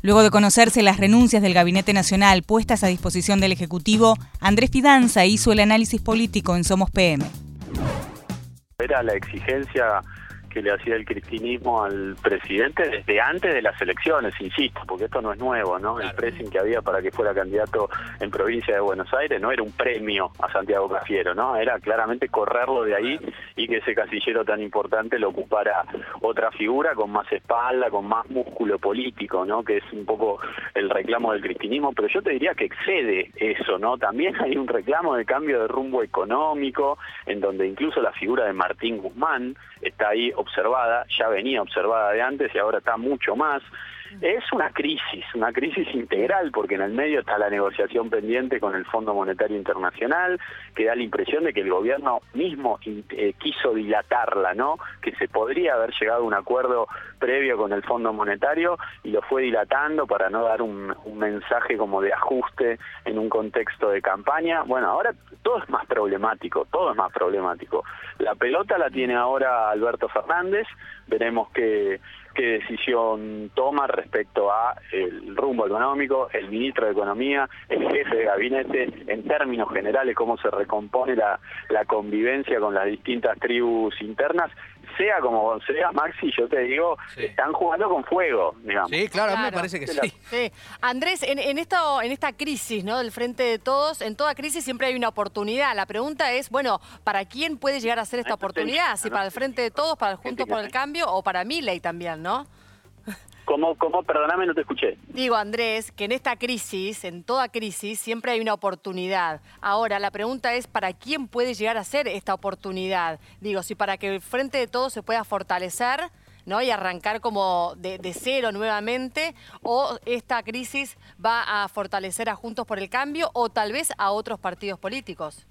Luego 0.01 0.23
de 0.23 0.31
conocerse 0.31 0.83
las 0.83 0.99
renuncias 0.99 1.43
del 1.43 1.55
Gabinete 1.55 1.93
Nacional 1.93 2.45
puestas 2.45 2.85
a 2.85 2.87
disposición 2.87 3.41
del 3.41 3.53
Ejecutivo, 3.53 4.17
Andrés 4.41 4.71
Fidanza 4.71 5.27
hizo 5.27 5.51
el 5.51 5.61
análisis 5.61 6.01
político 6.01 6.55
en 6.55 6.63
Somos 6.65 6.91
PM. 6.91 7.25
Era 8.79 9.03
la 9.03 9.15
exigencia 9.15 10.03
que 10.49 10.63
le 10.63 10.73
hacía 10.73 10.97
el 10.97 11.05
cristinismo 11.05 11.83
al 11.83 12.17
presidente 12.23 12.89
desde 12.89 13.21
antes 13.21 13.55
de 13.55 13.63
las 13.63 13.81
elecciones, 13.81 14.35
insisto, 14.41 14.81
porque 14.87 15.05
esto 15.05 15.21
no 15.21 15.33
es 15.33 15.39
nuevo, 15.39 15.79
¿no? 15.79 16.01
El 16.01 16.13
pressing 16.13 16.51
que 16.51 16.59
había 16.59 16.83
para 16.83 17.03
que 17.03 17.11
fuera 17.11 17.35
candidato 17.35 17.89
en 18.21 18.31
provincia 18.31 18.75
de 18.75 18.81
Buenos 18.81 19.13
Aires 19.15 19.41
no 19.41 19.51
era 19.51 19.63
un 19.63 19.73
premio 19.73 20.31
a 20.41 20.51
Santiago 20.53 20.89
Cafiero, 20.89 21.35
¿no? 21.35 21.57
Era 21.57 21.79
claramente 21.79 22.29
correrlo 22.29 22.85
de 22.85 22.95
ahí 22.95 23.19
y 23.57 23.67
que 23.67 23.79
ese 23.79 23.95
casillero 23.95 24.45
tan 24.45 24.61
importante 24.61 25.19
lo 25.19 25.31
ocupara 25.31 25.85
otra 26.21 26.51
figura 26.53 26.95
con 26.95 27.11
más 27.11 27.31
espalda, 27.33 27.91
con 27.91 28.07
más 28.07 28.29
músculo 28.31 28.79
político, 28.79 29.45
¿no? 29.45 29.63
Que 29.63 29.79
es 29.79 29.93
un 29.93 30.05
poco 30.05 30.41
el 30.75 30.91
reclamo 30.91 31.33
del 31.33 31.43
cristinismo, 31.43 31.93
pero 31.93 32.09
yo 32.09 32.23
te 32.23 32.31
diría 32.31 32.55
que 32.55 32.67
excede 32.67 33.31
eso, 33.37 33.79
¿no? 33.79 33.99
También 33.99 34.35
hay 34.41 34.57
un 34.57 34.67
reclamo 34.67 35.17
de 35.17 35.25
cambio 35.25 35.61
de 35.61 35.69
rumbo 35.69 36.03
económico, 36.03 36.99
en 37.27 37.41
donde 37.41 37.67
incluso 37.67 38.01
la 38.01 38.13
figura 38.13 38.47
de 38.47 38.53
Martín 38.53 38.99
Guzmán 38.99 39.57
está 39.81 40.09
ahí 40.11 40.33
observada, 40.39 41.05
ya 41.19 41.29
venía 41.29 41.61
observada 41.63 42.13
de 42.13 42.23
antes 42.23 42.55
y 42.55 42.59
ahora 42.59 42.79
está 42.79 42.97
mucho 42.97 43.37
más. 43.37 43.63
Es 44.21 44.45
una 44.53 44.71
crisis, 44.71 45.25
una 45.35 45.53
crisis 45.53 45.87
integral, 45.95 46.51
porque 46.51 46.75
en 46.75 46.83
el 46.83 46.93
medio 46.93 47.21
está 47.21 47.39
la 47.39 47.51
negociación 47.51 48.11
pendiente 48.11 48.59
con 48.59 48.75
el 48.75 48.85
Fondo 48.87 49.15
Monetario 49.15 49.57
Internacional, 49.57 50.41
que 50.75 50.87
da 50.87 50.95
la 50.95 51.03
impresión 51.03 51.45
de 51.45 51.53
que 51.53 51.61
el 51.61 51.71
gobierno 51.71 52.21
mismo 52.35 52.79
eh, 52.85 53.35
quiso 53.39 53.75
dilatarla, 53.75 54.55
¿no? 54.55 54.79
Que 55.03 55.15
se 55.17 55.29
podría 55.29 55.75
haber 55.75 55.93
llegado 56.01 56.23
a 56.23 56.27
un 56.27 56.35
acuerdo 56.35 56.89
previo 57.19 57.57
con 57.57 57.73
el 57.73 57.83
Fondo 57.83 58.13
Monetario 58.13 58.79
y 59.03 59.11
lo 59.11 59.23
fue 59.23 59.43
dilatando 59.43 60.07
para 60.07 60.31
no 60.31 60.45
dar 60.45 60.63
un, 60.63 60.95
un 61.05 61.19
mensaje 61.19 61.77
como 61.77 62.01
de 62.01 62.13
ajuste 62.13 62.79
en 63.05 63.19
un 63.19 63.29
contexto 63.29 63.91
de 63.91 64.01
campaña. 64.01 64.63
Bueno, 64.63 64.89
ahora 64.89 65.13
todo 65.43 65.59
es 65.63 65.69
más 65.69 65.87
problemático, 65.87 66.67
todo 66.71 66.91
es 66.93 66.97
más 66.97 67.13
problemático. 67.13 67.85
La 68.19 68.35
pelota 68.35 68.79
la 68.79 68.91
tiene 68.91 69.15
ahora 69.15 69.71
Alberto 69.71 70.09
Fernández, 70.09 70.67
veremos 71.07 71.51
qué, 71.53 72.01
qué 72.39 72.61
decisión 72.61 73.51
toma 73.53 73.89
respecto 73.89 74.53
a 74.53 74.77
el 74.93 75.35
rumbo 75.35 75.67
económico, 75.67 76.29
el 76.33 76.49
ministro 76.49 76.87
de 76.87 76.93
Economía, 76.93 77.49
el 77.69 77.83
jefe 77.91 78.17
de 78.17 78.25
gabinete, 78.27 78.89
en 79.09 79.25
términos 79.25 79.69
generales 79.73 80.15
cómo 80.15 80.37
se 80.37 80.49
recompone 80.49 81.17
la, 81.17 81.41
la 81.69 81.85
convivencia 81.85 82.61
con 82.61 82.75
las 82.75 82.87
distintas 82.87 83.37
tribus 83.41 84.01
internas 84.03 84.53
sea 84.99 85.21
como 85.21 85.59
sea, 85.61 85.91
Maxi, 85.93 86.31
yo 86.37 86.47
te 86.49 86.61
digo, 86.61 86.99
están 87.17 87.53
jugando 87.53 87.89
con 87.89 88.05
fuego, 88.05 88.55
digamos. 88.63 88.91
Sí, 88.91 89.09
claro, 89.09 89.33
a 89.33 89.37
mí 89.37 89.43
me 89.43 89.53
parece 89.53 89.81
que 89.81 89.87
sí. 89.87 90.13
sí. 90.29 90.53
Andrés, 90.83 91.23
en, 91.23 91.39
en, 91.39 91.57
esto, 91.57 92.03
en 92.03 92.13
esta 92.13 92.35
crisis 92.35 92.85
¿no? 92.85 92.99
del 92.99 93.13
frente 93.13 93.45
de 93.45 93.59
todos, 93.59 94.03
en 94.03 94.17
toda 94.17 94.35
crisis 94.35 94.65
siempre 94.65 94.89
hay 94.89 94.97
una 94.97 95.09
oportunidad. 95.09 95.75
La 95.75 95.87
pregunta 95.87 96.33
es, 96.33 96.51
bueno, 96.51 96.81
¿para 97.05 97.25
quién 97.25 97.57
puede 97.57 97.81
llegar 97.81 97.99
a 97.99 98.05
ser 98.05 98.21
esta 98.21 98.35
oportunidad? 98.35 98.97
¿Si 98.97 99.09
para 99.09 99.25
el 99.25 99.31
frente 99.31 99.63
de 99.63 99.71
todos, 99.71 99.97
para 99.97 100.13
el 100.13 100.19
Juntos 100.19 100.47
por 100.47 100.59
el 100.63 100.71
Cambio 100.71 101.11
o 101.11 101.23
para 101.23 101.45
Milei 101.45 101.81
también, 101.81 102.23
no? 102.23 102.47
¿Cómo, 103.49 103.79
cómo? 103.79 104.03
Perdóname, 104.03 104.45
no 104.45 104.53
te 104.53 104.61
escuché. 104.61 104.99
Digo, 105.07 105.35
Andrés, 105.35 105.91
que 105.91 106.05
en 106.05 106.13
esta 106.13 106.37
crisis, 106.37 107.03
en 107.05 107.25
toda 107.25 107.49
crisis, 107.49 107.99
siempre 107.99 108.33
hay 108.33 108.43
una 108.43 108.53
oportunidad. 108.53 109.41
Ahora, 109.63 109.99
la 109.99 110.11
pregunta 110.11 110.53
es, 110.53 110.67
¿para 110.67 110.93
quién 110.93 111.29
puede 111.29 111.55
llegar 111.55 111.79
a 111.79 111.85
ser 111.85 112.09
esta 112.09 112.35
oportunidad? 112.35 113.19
Digo, 113.41 113.63
si 113.63 113.75
para 113.75 113.97
que 113.97 114.15
el 114.17 114.21
frente 114.21 114.59
de 114.59 114.67
todos 114.67 114.93
se 114.93 115.03
pueda 115.03 115.25
fortalecer, 115.25 116.11
¿no? 116.45 116.61
y 116.61 116.71
arrancar 116.71 117.23
como 117.23 117.73
de, 117.79 117.97
de, 117.97 118.13
cero 118.13 118.53
nuevamente, 118.53 119.35
o 119.63 119.97
esta 120.05 120.43
crisis 120.43 120.99
va 121.25 121.65
a 121.65 121.69
fortalecer 121.69 122.29
a 122.29 122.35
Juntos 122.35 122.67
por 122.67 122.79
el 122.79 122.91
Cambio 122.91 123.31
o 123.33 123.49
tal 123.49 123.73
vez 123.73 123.93
a 123.97 124.11
otros 124.11 124.39
partidos 124.39 124.79
políticos. 124.79 125.47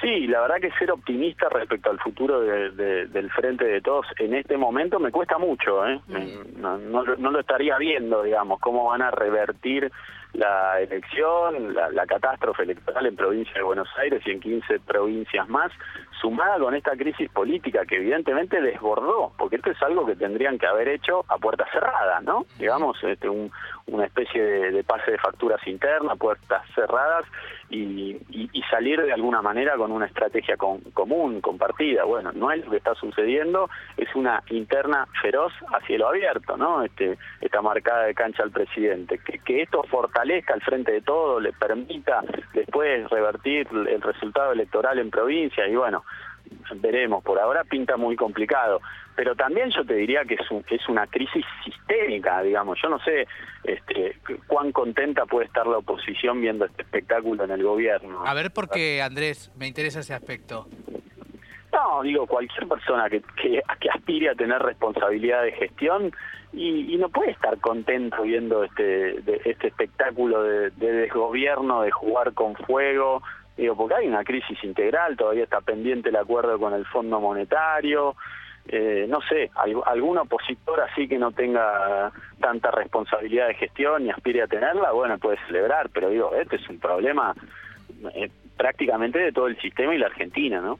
Sí, 0.00 0.26
la 0.26 0.40
verdad 0.40 0.60
que 0.60 0.70
ser 0.78 0.90
optimista 0.90 1.48
respecto 1.50 1.90
al 1.90 1.98
futuro 1.98 2.40
del 2.40 3.30
frente 3.32 3.66
de 3.66 3.82
todos 3.82 4.06
en 4.18 4.34
este 4.34 4.56
momento 4.56 4.98
me 4.98 5.10
cuesta 5.10 5.36
mucho, 5.36 5.86
¿eh? 5.86 6.00
Mm. 6.08 6.60
No, 6.60 6.78
no, 6.78 7.30
lo 7.30 7.40
estaría 7.40 7.76
viendo, 7.76 8.22
digamos, 8.22 8.60
cómo 8.60 8.86
van 8.86 9.02
a 9.02 9.10
revertir 9.10 9.92
la 10.32 10.80
elección, 10.80 11.74
la, 11.74 12.06
catástrofe 12.06 12.62
electoral 12.62 13.06
en 13.06 13.16
provincia 13.16 13.54
de 13.54 13.62
Buenos 13.62 13.88
Aires 13.98 14.22
y 14.26 14.30
en 14.30 14.40
15 14.40 14.80
provincias 14.80 15.48
más, 15.48 15.72
sumada 16.20 16.58
con 16.58 16.74
esta 16.74 16.92
crisis 16.96 17.30
política 17.30 17.84
que 17.86 17.96
evidentemente 17.96 18.60
desbordó, 18.60 19.32
porque 19.38 19.56
esto 19.56 19.70
es 19.70 19.82
algo 19.82 20.06
que 20.06 20.16
tendrían 20.16 20.58
que 20.58 20.66
haber 20.66 20.88
hecho 20.88 21.24
a 21.28 21.38
puertas 21.38 21.68
cerradas, 21.72 22.22
¿no? 22.22 22.46
Digamos, 22.58 22.96
este, 23.02 23.28
una 23.28 24.04
especie 24.04 24.42
de, 24.42 24.84
pase 24.84 25.12
de 25.12 25.18
facturas 25.18 25.64
internas, 25.66 26.18
puertas 26.18 26.62
cerradas, 26.74 27.24
y, 27.70 28.18
salir 28.70 29.02
de 29.02 29.12
alguna 29.12 29.42
manera 29.42 29.76
con 29.76 29.90
una 29.90 30.06
estrategia 30.06 30.56
común, 30.56 31.40
compartida. 31.40 32.04
Bueno, 32.04 32.30
no 32.32 32.52
es 32.52 32.64
lo 32.64 32.70
que 32.70 32.76
está 32.76 32.94
sucediendo, 32.94 33.68
es 33.96 34.14
una 34.14 34.44
interna 34.50 35.08
feroz 35.20 35.52
a 35.72 35.84
cielo 35.86 36.06
abierto, 36.06 36.56
¿no? 36.56 36.84
Este, 36.84 37.18
esta 37.40 37.60
marcada 37.62 38.04
de 38.04 38.14
cancha 38.14 38.44
al 38.44 38.52
presidente. 38.52 39.18
Que, 39.18 39.40
que 39.40 39.62
esto 39.62 39.82
fortalezca 40.20 40.54
al 40.54 40.60
frente 40.60 40.92
de 40.92 41.00
todo, 41.00 41.40
le 41.40 41.52
permita 41.52 42.22
después 42.52 43.08
revertir 43.08 43.66
el 43.72 44.00
resultado 44.02 44.52
electoral 44.52 44.98
en 44.98 45.10
provincia 45.10 45.66
y 45.66 45.74
bueno, 45.76 46.04
veremos, 46.76 47.22
por 47.24 47.38
ahora 47.38 47.64
pinta 47.64 47.96
muy 47.96 48.16
complicado, 48.16 48.80
pero 49.16 49.34
también 49.34 49.70
yo 49.70 49.84
te 49.84 49.94
diría 49.94 50.24
que 50.24 50.34
es, 50.34 50.50
un, 50.50 50.64
es 50.68 50.88
una 50.88 51.06
crisis 51.06 51.44
sistémica, 51.64 52.42
digamos, 52.42 52.78
yo 52.82 52.88
no 52.88 52.98
sé 53.00 53.26
este, 53.64 54.18
cuán 54.46 54.72
contenta 54.72 55.24
puede 55.26 55.46
estar 55.46 55.66
la 55.66 55.78
oposición 55.78 56.40
viendo 56.40 56.64
este 56.66 56.82
espectáculo 56.82 57.44
en 57.44 57.52
el 57.52 57.62
gobierno. 57.62 58.26
A 58.26 58.34
ver, 58.34 58.50
por 58.50 58.68
qué, 58.68 59.00
Andrés, 59.02 59.50
me 59.56 59.66
interesa 59.66 60.00
ese 60.00 60.14
aspecto. 60.14 60.66
No, 61.72 62.02
digo, 62.02 62.26
cualquier 62.26 62.66
persona 62.66 63.08
que, 63.08 63.22
que, 63.40 63.62
aspire 63.90 64.30
a 64.30 64.34
tener 64.34 64.60
responsabilidad 64.60 65.42
de 65.42 65.52
gestión 65.52 66.12
y, 66.52 66.96
no 66.96 67.08
puede 67.08 67.30
estar 67.30 67.58
contento 67.60 68.22
viendo 68.22 68.64
este, 68.64 69.18
este 69.48 69.68
espectáculo 69.68 70.42
de, 70.42 70.70
de 70.70 70.92
desgobierno, 70.92 71.82
de 71.82 71.90
jugar 71.90 72.34
con 72.34 72.56
fuego, 72.56 73.22
digo, 73.56 73.76
porque 73.76 73.94
hay 73.94 74.08
una 74.08 74.24
crisis 74.24 74.62
integral, 74.64 75.16
todavía 75.16 75.44
está 75.44 75.60
pendiente 75.60 76.08
el 76.08 76.16
acuerdo 76.16 76.58
con 76.58 76.74
el 76.74 76.84
Fondo 76.86 77.20
Monetario, 77.20 78.16
eh, 78.68 79.06
no 79.08 79.20
sé, 79.22 79.50
algún 79.86 80.18
opositor 80.18 80.80
así 80.80 81.08
que 81.08 81.18
no 81.18 81.32
tenga 81.32 82.12
tanta 82.40 82.70
responsabilidad 82.70 83.48
de 83.48 83.54
gestión 83.54 84.06
y 84.06 84.10
aspire 84.10 84.42
a 84.42 84.46
tenerla, 84.46 84.92
bueno, 84.92 85.18
puede 85.18 85.38
celebrar, 85.46 85.88
pero 85.90 86.10
digo, 86.10 86.34
este 86.34 86.56
es 86.56 86.68
un 86.68 86.78
problema 86.78 87.34
eh, 88.14 88.30
prácticamente 88.56 89.18
de 89.18 89.32
todo 89.32 89.46
el 89.46 89.60
sistema 89.60 89.94
y 89.94 89.98
la 89.98 90.06
Argentina, 90.06 90.60
¿no? 90.60 90.78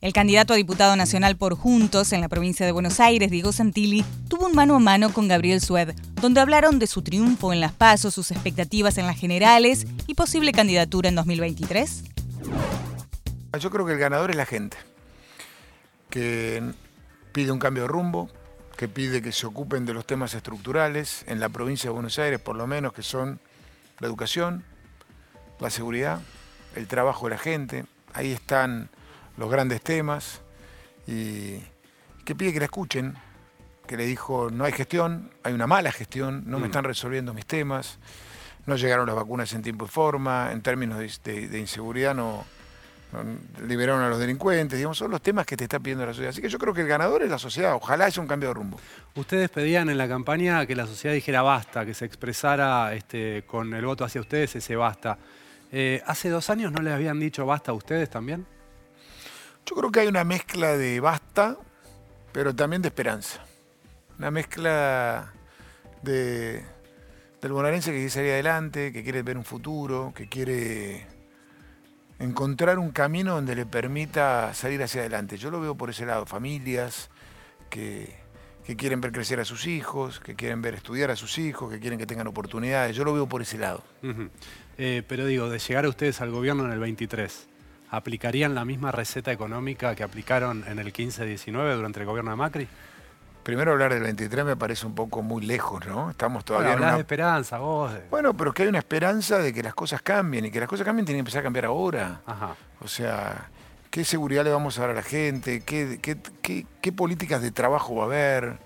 El 0.00 0.14
candidato 0.14 0.54
a 0.54 0.56
diputado 0.56 0.96
nacional 0.96 1.36
por 1.36 1.54
Juntos 1.54 2.14
en 2.14 2.22
la 2.22 2.30
provincia 2.30 2.64
de 2.64 2.72
Buenos 2.72 3.00
Aires, 3.00 3.30
Diego 3.30 3.52
Santilli, 3.52 4.02
tuvo 4.28 4.46
un 4.46 4.54
mano 4.54 4.76
a 4.76 4.78
mano 4.78 5.12
con 5.12 5.28
Gabriel 5.28 5.60
Sued, 5.60 5.94
donde 6.14 6.40
hablaron 6.40 6.78
de 6.78 6.86
su 6.86 7.02
triunfo 7.02 7.52
en 7.52 7.60
las 7.60 7.72
pasos, 7.72 8.14
sus 8.14 8.30
expectativas 8.30 8.96
en 8.96 9.06
las 9.06 9.18
generales 9.18 9.86
y 10.06 10.14
posible 10.14 10.52
candidatura 10.52 11.10
en 11.10 11.16
2023. 11.16 12.04
Yo 13.60 13.70
creo 13.70 13.84
que 13.84 13.92
el 13.92 13.98
ganador 13.98 14.30
es 14.30 14.36
la 14.36 14.46
gente, 14.46 14.78
que 16.08 16.62
pide 17.32 17.52
un 17.52 17.58
cambio 17.58 17.82
de 17.82 17.88
rumbo, 17.88 18.30
que 18.78 18.88
pide 18.88 19.20
que 19.20 19.32
se 19.32 19.46
ocupen 19.46 19.84
de 19.84 19.92
los 19.92 20.06
temas 20.06 20.32
estructurales 20.32 21.26
en 21.26 21.40
la 21.40 21.50
provincia 21.50 21.90
de 21.90 21.92
Buenos 21.92 22.18
Aires, 22.18 22.40
por 22.40 22.56
lo 22.56 22.66
menos, 22.66 22.94
que 22.94 23.02
son 23.02 23.38
la 23.98 24.06
educación, 24.06 24.64
la 25.58 25.68
seguridad, 25.68 26.22
el 26.74 26.86
trabajo 26.86 27.26
de 27.26 27.30
la 27.32 27.38
gente. 27.38 27.84
Ahí 28.14 28.32
están 28.32 28.88
los 29.40 29.50
grandes 29.50 29.80
temas 29.82 30.42
y 31.06 31.58
que 32.24 32.34
pide 32.36 32.52
que 32.52 32.60
la 32.60 32.66
escuchen, 32.66 33.16
que 33.88 33.96
le 33.96 34.06
dijo, 34.06 34.50
no 34.50 34.64
hay 34.64 34.72
gestión, 34.72 35.30
hay 35.42 35.52
una 35.54 35.66
mala 35.66 35.90
gestión, 35.90 36.44
no 36.46 36.58
me 36.58 36.64
mm. 36.64 36.70
están 36.70 36.84
resolviendo 36.84 37.34
mis 37.34 37.46
temas, 37.46 37.98
no 38.66 38.76
llegaron 38.76 39.06
las 39.06 39.16
vacunas 39.16 39.52
en 39.54 39.62
tiempo 39.62 39.86
y 39.86 39.88
forma, 39.88 40.52
en 40.52 40.60
términos 40.60 40.98
de, 40.98 41.10
de- 41.24 41.48
de 41.48 41.58
inseguridad 41.58 42.14
no, 42.14 42.44
no 43.12 43.66
liberaron 43.66 44.02
a 44.02 44.08
los 44.10 44.18
delincuentes, 44.18 44.78
digamos, 44.78 44.98
son 44.98 45.10
los 45.10 45.22
temas 45.22 45.46
que 45.46 45.56
te 45.56 45.64
está 45.64 45.80
pidiendo 45.80 46.04
la 46.04 46.12
sociedad. 46.12 46.30
Así 46.30 46.42
que 46.42 46.48
yo 46.48 46.58
creo 46.58 46.72
que 46.74 46.82
el 46.82 46.86
ganador 46.86 47.22
es 47.22 47.30
la 47.30 47.38
sociedad, 47.38 47.74
ojalá 47.74 48.04
haya 48.04 48.20
un 48.20 48.28
cambio 48.28 48.50
de 48.50 48.54
rumbo. 48.54 48.78
Ustedes 49.16 49.48
pedían 49.48 49.88
en 49.88 49.98
la 49.98 50.06
campaña 50.06 50.66
que 50.66 50.76
la 50.76 50.86
sociedad 50.86 51.14
dijera 51.14 51.42
basta, 51.42 51.84
que 51.86 51.94
se 51.94 52.04
expresara 52.04 52.94
este, 52.94 53.42
con 53.46 53.72
el 53.74 53.84
voto 53.86 54.04
hacia 54.04 54.20
ustedes 54.20 54.54
ese 54.54 54.76
basta. 54.76 55.18
Eh, 55.72 56.02
¿Hace 56.06 56.28
dos 56.28 56.50
años 56.50 56.70
no 56.72 56.82
les 56.82 56.92
habían 56.92 57.18
dicho 57.18 57.46
basta 57.46 57.72
a 57.72 57.74
ustedes 57.74 58.10
también? 58.10 58.46
Yo 59.70 59.76
creo 59.76 59.92
que 59.92 60.00
hay 60.00 60.08
una 60.08 60.24
mezcla 60.24 60.76
de 60.76 60.98
basta, 60.98 61.56
pero 62.32 62.52
también 62.56 62.82
de 62.82 62.88
esperanza. 62.88 63.40
Una 64.18 64.32
mezcla 64.32 65.32
de, 66.02 66.64
del 67.40 67.52
bonaerense 67.52 67.92
que 67.92 67.98
quiere 67.98 68.10
salir 68.10 68.32
adelante, 68.32 68.92
que 68.92 69.04
quiere 69.04 69.22
ver 69.22 69.38
un 69.38 69.44
futuro, 69.44 70.12
que 70.12 70.28
quiere 70.28 71.06
encontrar 72.18 72.80
un 72.80 72.90
camino 72.90 73.34
donde 73.34 73.54
le 73.54 73.64
permita 73.64 74.52
salir 74.54 74.82
hacia 74.82 75.02
adelante. 75.02 75.36
Yo 75.36 75.52
lo 75.52 75.60
veo 75.60 75.76
por 75.76 75.88
ese 75.88 76.04
lado, 76.04 76.26
familias 76.26 77.08
que, 77.68 78.18
quieren 78.76 79.00
ver 79.00 79.12
crecer 79.12 79.38
a 79.38 79.44
sus 79.44 79.68
hijos, 79.68 80.18
que 80.18 80.34
quieren 80.34 80.62
ver 80.62 80.74
estudiar 80.74 81.12
a 81.12 81.16
sus 81.16 81.38
hijos, 81.38 81.72
que 81.72 81.78
quieren 81.78 81.96
que 81.96 82.06
tengan 82.06 82.26
oportunidades. 82.26 82.96
Yo 82.96 83.04
lo 83.04 83.14
veo 83.14 83.28
por 83.28 83.40
ese 83.40 83.56
lado. 83.56 83.84
Eh, 84.78 85.04
pero 85.06 85.26
digo, 85.26 85.48
de 85.48 85.60
llegar 85.60 85.84
a 85.84 85.88
ustedes 85.88 86.20
al 86.20 86.32
gobierno 86.32 86.64
en 86.64 86.72
el 86.72 86.80
23, 86.80 87.49
¿aplicarían 87.90 88.54
la 88.54 88.64
misma 88.64 88.92
receta 88.92 89.32
económica 89.32 89.94
que 89.94 90.02
aplicaron 90.02 90.64
en 90.66 90.78
el 90.78 90.92
15-19 90.92 91.74
durante 91.76 92.00
el 92.00 92.06
gobierno 92.06 92.30
de 92.30 92.36
Macri? 92.36 92.68
Primero 93.42 93.72
hablar 93.72 93.94
del 93.94 94.02
23 94.02 94.44
me 94.44 94.56
parece 94.56 94.86
un 94.86 94.94
poco 94.94 95.22
muy 95.22 95.42
lejos, 95.44 95.84
¿no? 95.86 96.10
Estamos 96.10 96.44
todavía 96.44 96.72
Bueno, 96.72 96.82
en 96.82 96.88
una 96.88 96.94
de 96.96 97.00
esperanza, 97.00 97.58
vos. 97.58 97.90
Bueno, 98.10 98.34
pero 98.34 98.52
que 98.52 98.62
hay 98.64 98.68
una 98.68 98.78
esperanza 98.78 99.38
de 99.38 99.52
que 99.54 99.62
las 99.62 99.74
cosas 99.74 100.02
cambien 100.02 100.44
y 100.44 100.50
que 100.50 100.60
las 100.60 100.68
cosas 100.68 100.84
cambien 100.84 101.06
tienen 101.06 101.18
que 101.18 101.20
empezar 101.28 101.40
a 101.40 101.44
cambiar 101.44 101.64
ahora. 101.64 102.20
Ajá. 102.26 102.54
O 102.82 102.86
sea, 102.86 103.48
¿qué 103.90 104.04
seguridad 104.04 104.44
le 104.44 104.50
vamos 104.50 104.78
a 104.78 104.82
dar 104.82 104.90
a 104.90 104.94
la 104.94 105.02
gente? 105.02 105.62
¿Qué, 105.64 105.98
qué, 106.02 106.18
qué- 106.42 106.66
qué 106.82 106.92
políticas 106.92 107.40
de 107.40 107.50
trabajo 107.50 107.94
va 107.96 108.02
a 108.02 108.06
haber? 108.06 108.58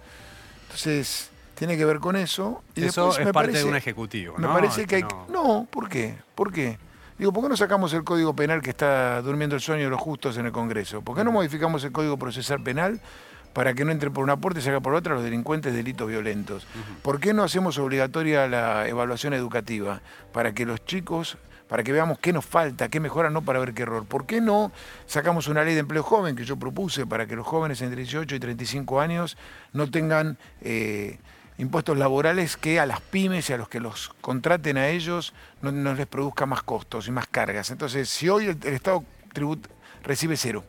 Entonces, 0.65 1.31
tiene 1.55 1.77
que 1.77 1.85
ver 1.85 2.01
con 2.01 2.17
eso. 2.17 2.63
Y 2.75 2.85
Eso 2.85 3.03
después 3.07 3.19
es 3.21 3.27
me 3.27 3.33
parte 3.33 3.49
parece- 3.53 3.65
de 3.65 3.71
un 3.71 3.77
ejecutivo, 3.77 4.35
Me 4.39 4.49
¿no? 4.49 4.55
parece 4.55 4.83
Es 4.83 4.87
que 4.89 4.97
hay... 4.97 5.03
No. 5.03 5.27
no, 5.31 5.69
¿por 5.71 5.89
qué? 5.89 6.17
¿Por 6.35 6.53
qué? 6.53 6.79
Digo, 7.19 7.33
¿por 7.33 7.45
qué 7.45 7.49
no 7.49 7.57
sacamos 7.57 7.93
el 7.93 8.03
Código 8.03 8.35
Penal 8.35 8.61
que 8.61 8.71
está 8.71 9.23
durmiendo 9.23 9.55
el 9.55 9.63
sueño 9.63 9.85
de 9.85 9.91
los 9.91 10.01
justos 10.01 10.37
en 10.37 10.47
el 10.47 10.53
Congreso? 10.53 11.03
¿Por 11.03 11.17
qué 11.17 11.23
no 11.23 11.31
modificamos 11.31 11.85
el 11.85 11.93
Código 11.93 12.19
Procesal 12.19 12.61
Penal 12.61 13.01
para 13.53 13.73
que 13.73 13.85
no 13.85 13.93
entre 13.93 14.11
por 14.11 14.25
una 14.25 14.37
puerta 14.37 14.59
y 14.59 14.63
salga 14.65 14.81
por 14.81 14.95
otra 14.95 15.15
los 15.15 15.23
delincuentes 15.23 15.73
de 15.73 15.79
delitos 15.79 16.09
violentos? 16.09 16.67
¿Por 17.03 17.21
qué 17.21 17.33
no 17.33 17.45
hacemos 17.45 17.79
obligatoria 17.79 18.49
la 18.49 18.89
evaluación 18.89 19.33
educativa 19.33 20.01
para 20.33 20.55
que 20.55 20.67
los 20.67 20.85
chicos, 20.85 21.39
para 21.69 21.85
que 21.85 21.93
veamos 21.93 22.19
qué 22.19 22.33
nos 22.33 22.45
falta, 22.45 22.89
qué 22.89 22.99
mejora, 22.99 23.31
no 23.31 23.43
para 23.43 23.61
ver 23.61 23.75
qué 23.75 23.83
error? 23.83 24.05
¿Por 24.07 24.27
qué 24.27 24.41
no 24.41 24.73
sacamos 25.07 25.47
una 25.47 25.63
ley 25.63 25.75
de 25.75 25.81
empleo 25.81 26.03
joven 26.03 26.35
que 26.35 26.45
yo 26.45 26.57
propuse 26.57 27.07
para 27.07 27.27
que 27.27 27.37
los 27.37 27.47
jóvenes 27.47 27.81
entre 27.81 27.99
18 27.99 28.35
y 28.35 28.41
35 28.41 29.01
años 29.01 29.37
no 29.73 29.89
tengan... 29.89 30.37
eh, 30.63 31.19
impuestos 31.59 31.97
laborales 31.97 32.57
que 32.57 32.81
a 32.81 32.87
las 32.87 33.01
pymes 33.01 33.49
y 33.51 33.53
a 33.53 33.57
los 33.57 33.69
que 33.69 33.81
los 33.81 34.11
contraten 34.21 34.77
a 34.77 34.89
ellos 34.89 35.35
no, 35.63 35.71
no 35.71 35.95
les 35.95 36.07
produzca 36.07 36.47
más 36.47 36.63
costos 36.63 37.07
y 37.09 37.11
más 37.11 37.27
cargas. 37.27 37.71
Entonces, 37.71 38.09
si 38.09 38.29
hoy 38.29 38.47
el, 38.47 38.59
el 38.65 38.75
Estado 38.75 39.05
tribut- 39.33 39.69
recibe 40.03 40.37
cero, 40.37 40.65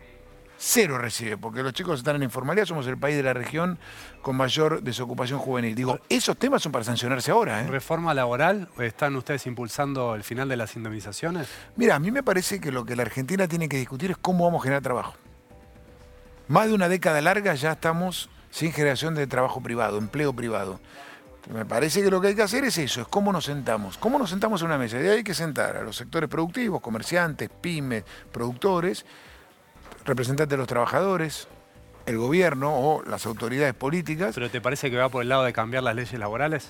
cero 0.58 0.98
recibe, 0.98 1.38
porque 1.38 1.64
los 1.64 1.74
chicos 1.74 2.00
están 2.00 2.16
en 2.16 2.22
la 2.22 2.26
informalidad, 2.26 2.66
somos 2.66 2.88
el 2.88 2.98
país 2.98 3.18
de 3.18 3.24
la 3.24 3.34
región 3.34 3.78
con 4.22 4.38
mayor 4.38 4.82
desocupación 4.84 5.40
juvenil. 5.40 5.76
Digo, 5.76 6.00
esos 6.08 6.38
temas 6.38 6.62
son 6.62 6.72
para 6.72 6.86
sancionarse 6.86 7.32
ahora. 7.32 7.62
¿eh? 7.62 7.68
¿Reforma 7.68 8.14
laboral? 8.14 8.70
¿Están 8.80 9.16
ustedes 9.16 9.46
impulsando 9.48 10.16
el 10.16 10.24
final 10.24 10.48
de 10.48 10.56
las 10.56 10.76
indemnizaciones? 10.76 11.50
Mira, 11.76 11.96
a 11.96 12.00
mí 12.00 12.12
me 12.12 12.24
parece 12.24 12.62
que 12.62 12.72
lo 12.72 12.86
que 12.86 12.96
la 12.96 13.02
Argentina 13.02 13.48
tiene 13.48 13.68
que 13.68 13.78
discutir 13.78 14.12
es 14.12 14.18
cómo 14.18 14.46
vamos 14.46 14.62
a 14.62 14.64
generar 14.64 14.84
trabajo. 14.84 15.16
Más 16.48 16.68
de 16.68 16.74
una 16.74 16.88
década 16.90 17.22
larga 17.22 17.56
ya 17.56 17.72
estamos 17.74 18.30
sin 18.56 18.72
generación 18.72 19.16
de 19.16 19.28
trabajo 19.28 19.60
privado, 19.60 19.98
empleo 19.98 20.32
privado. 20.32 20.80
Me 21.54 21.66
parece 21.66 22.02
que 22.02 22.10
lo 22.10 22.22
que 22.22 22.30
hay 22.30 22.36
que 22.36 22.42
hacer 22.42 22.64
es 22.64 22.78
eso, 22.78 23.02
es 23.02 23.08
cómo 23.08 23.34
nos 23.34 23.44
sentamos. 23.44 23.98
¿Cómo 23.98 24.18
nos 24.18 24.30
sentamos 24.30 24.62
en 24.62 24.68
una 24.68 24.78
mesa? 24.78 24.96
Y 24.96 25.02
ahí 25.02 25.18
hay 25.18 25.24
que 25.26 25.34
sentar 25.34 25.76
a 25.76 25.82
los 25.82 25.98
sectores 25.98 26.30
productivos, 26.30 26.80
comerciantes, 26.80 27.50
pymes, 27.50 28.06
productores, 28.32 29.06
representantes 30.06 30.52
de 30.52 30.56
los 30.56 30.68
trabajadores, 30.68 31.50
el 32.06 32.18
gobierno 32.18 32.74
o 32.74 33.04
las 33.04 33.26
autoridades 33.26 33.74
políticas. 33.74 34.34
¿Pero 34.36 34.50
te 34.50 34.62
parece 34.62 34.90
que 34.90 34.96
va 34.96 35.10
por 35.10 35.24
el 35.24 35.28
lado 35.28 35.44
de 35.44 35.52
cambiar 35.52 35.84
las 35.84 35.94
leyes 35.94 36.18
laborales? 36.18 36.70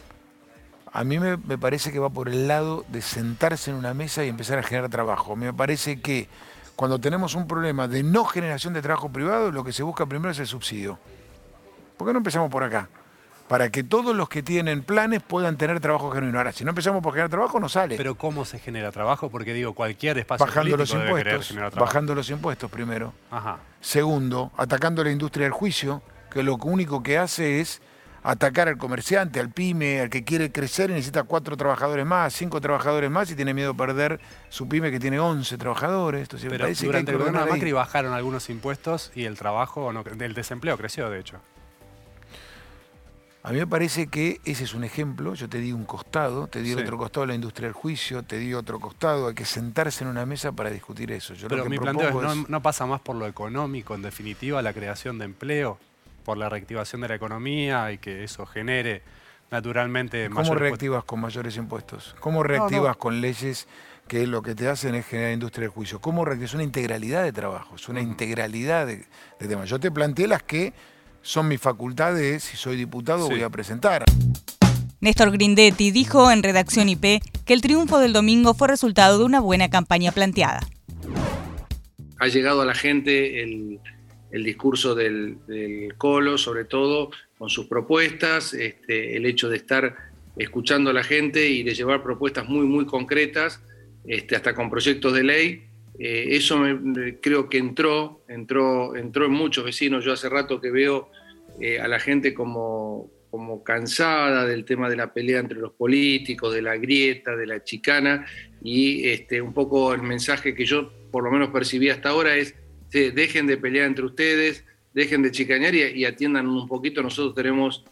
A 0.91 1.03
mí 1.03 1.19
me, 1.19 1.37
me 1.37 1.59
parece 1.59 1.91
que 1.91 1.99
va 1.99 2.09
por 2.09 2.29
el 2.29 2.47
lado 2.47 2.83
de 2.87 3.03
sentarse 3.03 3.69
en 3.69 3.77
una 3.77 3.93
mesa 3.93 4.25
y 4.25 4.29
empezar 4.29 4.57
a 4.57 4.63
generar 4.63 4.89
trabajo. 4.89 5.35
Me 5.35 5.53
parece 5.53 6.01
que 6.01 6.29
cuando 6.75 6.99
tenemos 6.99 7.35
un 7.35 7.47
problema 7.47 7.87
de 7.87 8.01
no 8.01 8.25
generación 8.25 8.73
de 8.73 8.81
trabajo 8.81 9.09
privado, 9.09 9.51
lo 9.51 9.63
que 9.63 9.71
se 9.71 9.83
busca 9.83 10.07
primero 10.07 10.31
es 10.31 10.39
el 10.39 10.47
subsidio. 10.47 10.97
¿Por 11.97 12.07
qué 12.07 12.13
no 12.13 12.19
empezamos 12.19 12.49
por 12.49 12.63
acá? 12.63 12.89
Para 13.47 13.69
que 13.69 13.83
todos 13.83 14.15
los 14.15 14.27
que 14.27 14.41
tienen 14.41 14.81
planes 14.83 15.21
puedan 15.21 15.55
tener 15.55 15.79
trabajo 15.79 16.09
genuino. 16.11 16.39
Ahora, 16.39 16.51
si 16.51 16.63
no 16.63 16.71
empezamos 16.71 17.03
por 17.03 17.13
generar 17.13 17.29
trabajo, 17.29 17.59
no 17.59 17.69
sale. 17.69 17.95
Pero 17.95 18.15
¿cómo 18.15 18.43
se 18.43 18.57
genera 18.57 18.91
trabajo? 18.91 19.29
Porque 19.29 19.53
digo, 19.53 19.73
cualquier 19.73 20.17
espacio 20.17 20.45
bajando 20.45 20.77
los 20.77 20.89
debe 20.89 21.03
impuestos, 21.05 21.55
bajando 21.75 22.15
los 22.15 22.29
impuestos 22.31 22.71
primero. 22.71 23.13
Ajá. 23.29 23.59
Segundo, 23.81 24.51
atacando 24.57 25.03
la 25.03 25.11
industria 25.11 25.43
del 25.45 25.53
juicio, 25.53 26.01
que 26.31 26.41
lo 26.41 26.55
único 26.55 27.03
que 27.03 27.19
hace 27.19 27.61
es 27.61 27.81
atacar 28.25 28.67
al 28.67 28.77
comerciante, 28.79 29.39
al 29.39 29.51
pyme, 29.51 30.01
al 30.01 30.09
que 30.09 30.23
quiere 30.23 30.51
crecer 30.51 30.89
y 30.89 30.93
necesita 30.93 31.23
cuatro 31.23 31.55
trabajadores 31.55 32.05
más, 32.07 32.33
cinco 32.33 32.59
trabajadores 32.59 33.11
más 33.11 33.29
y 33.29 33.35
tiene 33.35 33.53
miedo 33.53 33.73
de 33.73 33.77
perder 33.77 34.19
su 34.49 34.67
pyme 34.67 34.89
que 34.89 34.99
tiene 34.99 35.19
11 35.19 35.57
trabajadores. 35.59 36.23
Entonces, 36.23 36.49
Pero 36.49 36.65
que 36.65 36.73
durante 36.73 37.11
que 37.11 37.11
el 37.11 37.17
gobierno 37.19 37.39
de 37.39 37.45
ahí. 37.45 37.51
Macri 37.51 37.71
bajaron 37.71 38.13
algunos 38.13 38.49
impuestos 38.49 39.11
y 39.13 39.25
el 39.25 39.37
trabajo, 39.37 39.93
no, 39.93 40.03
el 40.19 40.33
desempleo 40.33 40.75
creció, 40.75 41.09
de 41.11 41.19
hecho. 41.19 41.39
A 43.45 43.51
mí 43.51 43.59
me 43.59 43.67
parece 43.67 44.07
que 44.07 44.41
ese 44.43 44.63
es 44.63 44.73
un 44.73 44.83
ejemplo. 44.83 45.35
Yo 45.35 45.47
te 45.47 45.59
di 45.59 45.71
un 45.71 45.85
costado, 45.85 46.47
te 46.47 46.63
di 46.63 46.73
Sí. 46.73 46.79
otro 46.79 46.97
costado 46.97 47.27
la 47.27 47.35
industria 47.35 47.67
del 47.67 47.73
juicio, 47.73 48.23
te 48.23 48.39
di 48.39 48.55
otro 48.55 48.79
costado. 48.79 49.27
Hay 49.27 49.35
que 49.35 49.45
sentarse 49.45 50.03
en 50.03 50.09
una 50.09 50.25
mesa 50.25 50.51
para 50.51 50.71
discutir 50.71 51.11
eso. 51.11 51.35
Yo 51.35 51.43
lo 51.43 51.49
Pero 51.49 51.63
que 51.63 51.69
mi 51.69 51.77
planteo 51.77 52.09
es, 52.09 52.37
¿no, 52.37 52.45
no 52.47 52.61
pasa 52.63 52.87
más 52.87 53.01
por 53.01 53.15
lo 53.15 53.27
económico, 53.27 53.93
en 53.93 54.01
definitiva, 54.01 54.63
la 54.63 54.73
creación 54.73 55.19
de 55.19 55.25
empleo, 55.25 55.77
por 56.23 56.37
la 56.39 56.49
reactivación 56.49 57.01
de 57.01 57.09
la 57.09 57.15
economía 57.15 57.91
y 57.91 57.99
que 57.99 58.23
eso 58.23 58.47
genere 58.47 59.03
naturalmente 59.51 60.25
¿Cómo 60.29 60.41
mayor 60.41 60.59
reactivas 60.59 61.03
con 61.03 61.21
mayores 61.21 61.55
impuestos? 61.55 62.15
¿Cómo 62.19 62.41
reactivas 62.41 62.97
con 62.97 63.21
leyes 63.21 63.67
que 64.07 64.25
lo 64.25 64.41
que 64.41 64.55
te 64.55 64.67
hacen 64.67 64.95
es 64.95 65.05
generar 65.05 65.33
industria 65.33 65.65
del 65.67 65.69
juicio? 65.69 66.01
¿Cómo 66.01 66.25
reactivas? 66.25 66.49
Es 66.49 66.55
una 66.55 66.63
integralidad 66.63 67.23
de 67.23 67.31
trabajo, 67.31 67.75
es 67.75 67.87
una 67.89 68.01
integralidad 68.01 68.87
de, 68.87 69.05
de 69.39 69.47
temas. 69.47 69.69
Yo 69.69 69.79
te 69.79 69.91
planteé 69.91 70.27
las 70.27 70.41
que 70.41 70.73
son 71.25 71.47
mis 71.47 71.59
facultades, 71.59 72.43
si 72.43 72.55
soy 72.55 72.77
diputado 72.77 73.25
Sí. 73.27 73.33
voy 73.33 73.41
a 73.41 73.49
presentar. 73.49 74.03
Néstor 75.01 75.31
Grindetti 75.31 75.91
dijo 75.91 76.31
en 76.31 76.43
Redacción 76.43 76.87
IP 76.87 77.21
que 77.45 77.53
el 77.53 77.61
triunfo 77.61 77.99
del 77.99 78.13
domingo 78.13 78.53
fue 78.53 78.67
resultado 78.67 79.17
de 79.19 79.25
una 79.25 79.39
buena 79.39 79.69
campaña 79.69 80.11
planteada. 80.11 80.61
ha 82.19 82.27
llegado 82.27 82.61
a 82.61 82.65
la 82.65 82.73
gente 82.75 83.43
el, 83.43 83.79
el 84.31 84.43
discurso 84.43 84.95
del, 84.95 85.37
del 85.47 85.95
Colo, 85.97 86.37
sobre 86.37 86.63
todo 86.63 87.09
con 87.37 87.49
sus 87.49 87.65
propuestas, 87.67 88.53
este, 88.53 89.17
el 89.17 89.25
hecho 89.25 89.49
de 89.49 89.57
estar 89.57 89.95
escuchando 90.37 90.91
a 90.91 90.93
la 90.93 91.03
gente 91.03 91.49
y 91.49 91.63
de 91.63 91.73
llevar 91.75 92.01
propuestas 92.03 92.47
muy, 92.47 92.65
muy 92.65 92.85
concretas, 92.85 93.59
este, 94.05 94.35
hasta 94.35 94.53
con 94.55 94.69
proyectos 94.69 95.13
de 95.13 95.23
ley. 95.23 95.63
Eh, 95.99 96.27
eso 96.35 96.57
me- 96.57 97.19
creo 97.19 97.47
que 97.49 97.57
entró, 97.57 98.23
entró, 98.27 98.95
entró 98.95 99.25
en 99.25 99.31
muchos 99.31 99.63
vecinos. 99.63 100.03
Yo 100.03 100.13
hace 100.13 100.29
rato 100.29 100.59
que 100.59 100.71
veo 100.71 101.09
eh, 101.59 101.79
a 101.79 101.87
la 101.87 101.99
gente 101.99 102.33
como, 102.33 103.09
como 103.31 103.63
cansada 103.63 104.45
del 104.45 104.65
tema 104.65 104.89
de 104.89 104.97
la 104.97 105.13
pelea 105.13 105.39
entre 105.39 105.59
los 105.59 105.71
políticos, 105.73 106.53
de 106.53 106.61
la 106.61 106.75
grieta, 106.77 107.35
de 107.35 107.47
la 107.47 107.63
chicana, 107.63 108.25
y 108.61 109.07
este, 109.09 109.41
un 109.41 109.53
poco 109.53 109.93
el 109.93 110.01
mensaje 110.01 110.53
que 110.53 110.65
yo 110.65 110.91
por 111.11 111.23
lo 111.23 111.31
menos 111.31 111.49
percibí 111.49 111.89
hasta 111.89 112.09
ahora 112.09 112.35
es, 112.35 112.55
"Sí, 112.89 113.11
dejen 113.11 113.47
de 113.47 113.57
pelear 113.57 113.85
entre 113.87 114.05
ustedes, 114.05 114.65
dejen 114.93 115.21
de 115.21 115.31
chicanear 115.31 115.73
y, 115.75 115.81
y 115.83 116.05
atiendan 116.05 116.47
un 116.47 116.67
poquito. 116.67 117.01
Nosotros 117.01 117.35
tenemos 117.35 117.85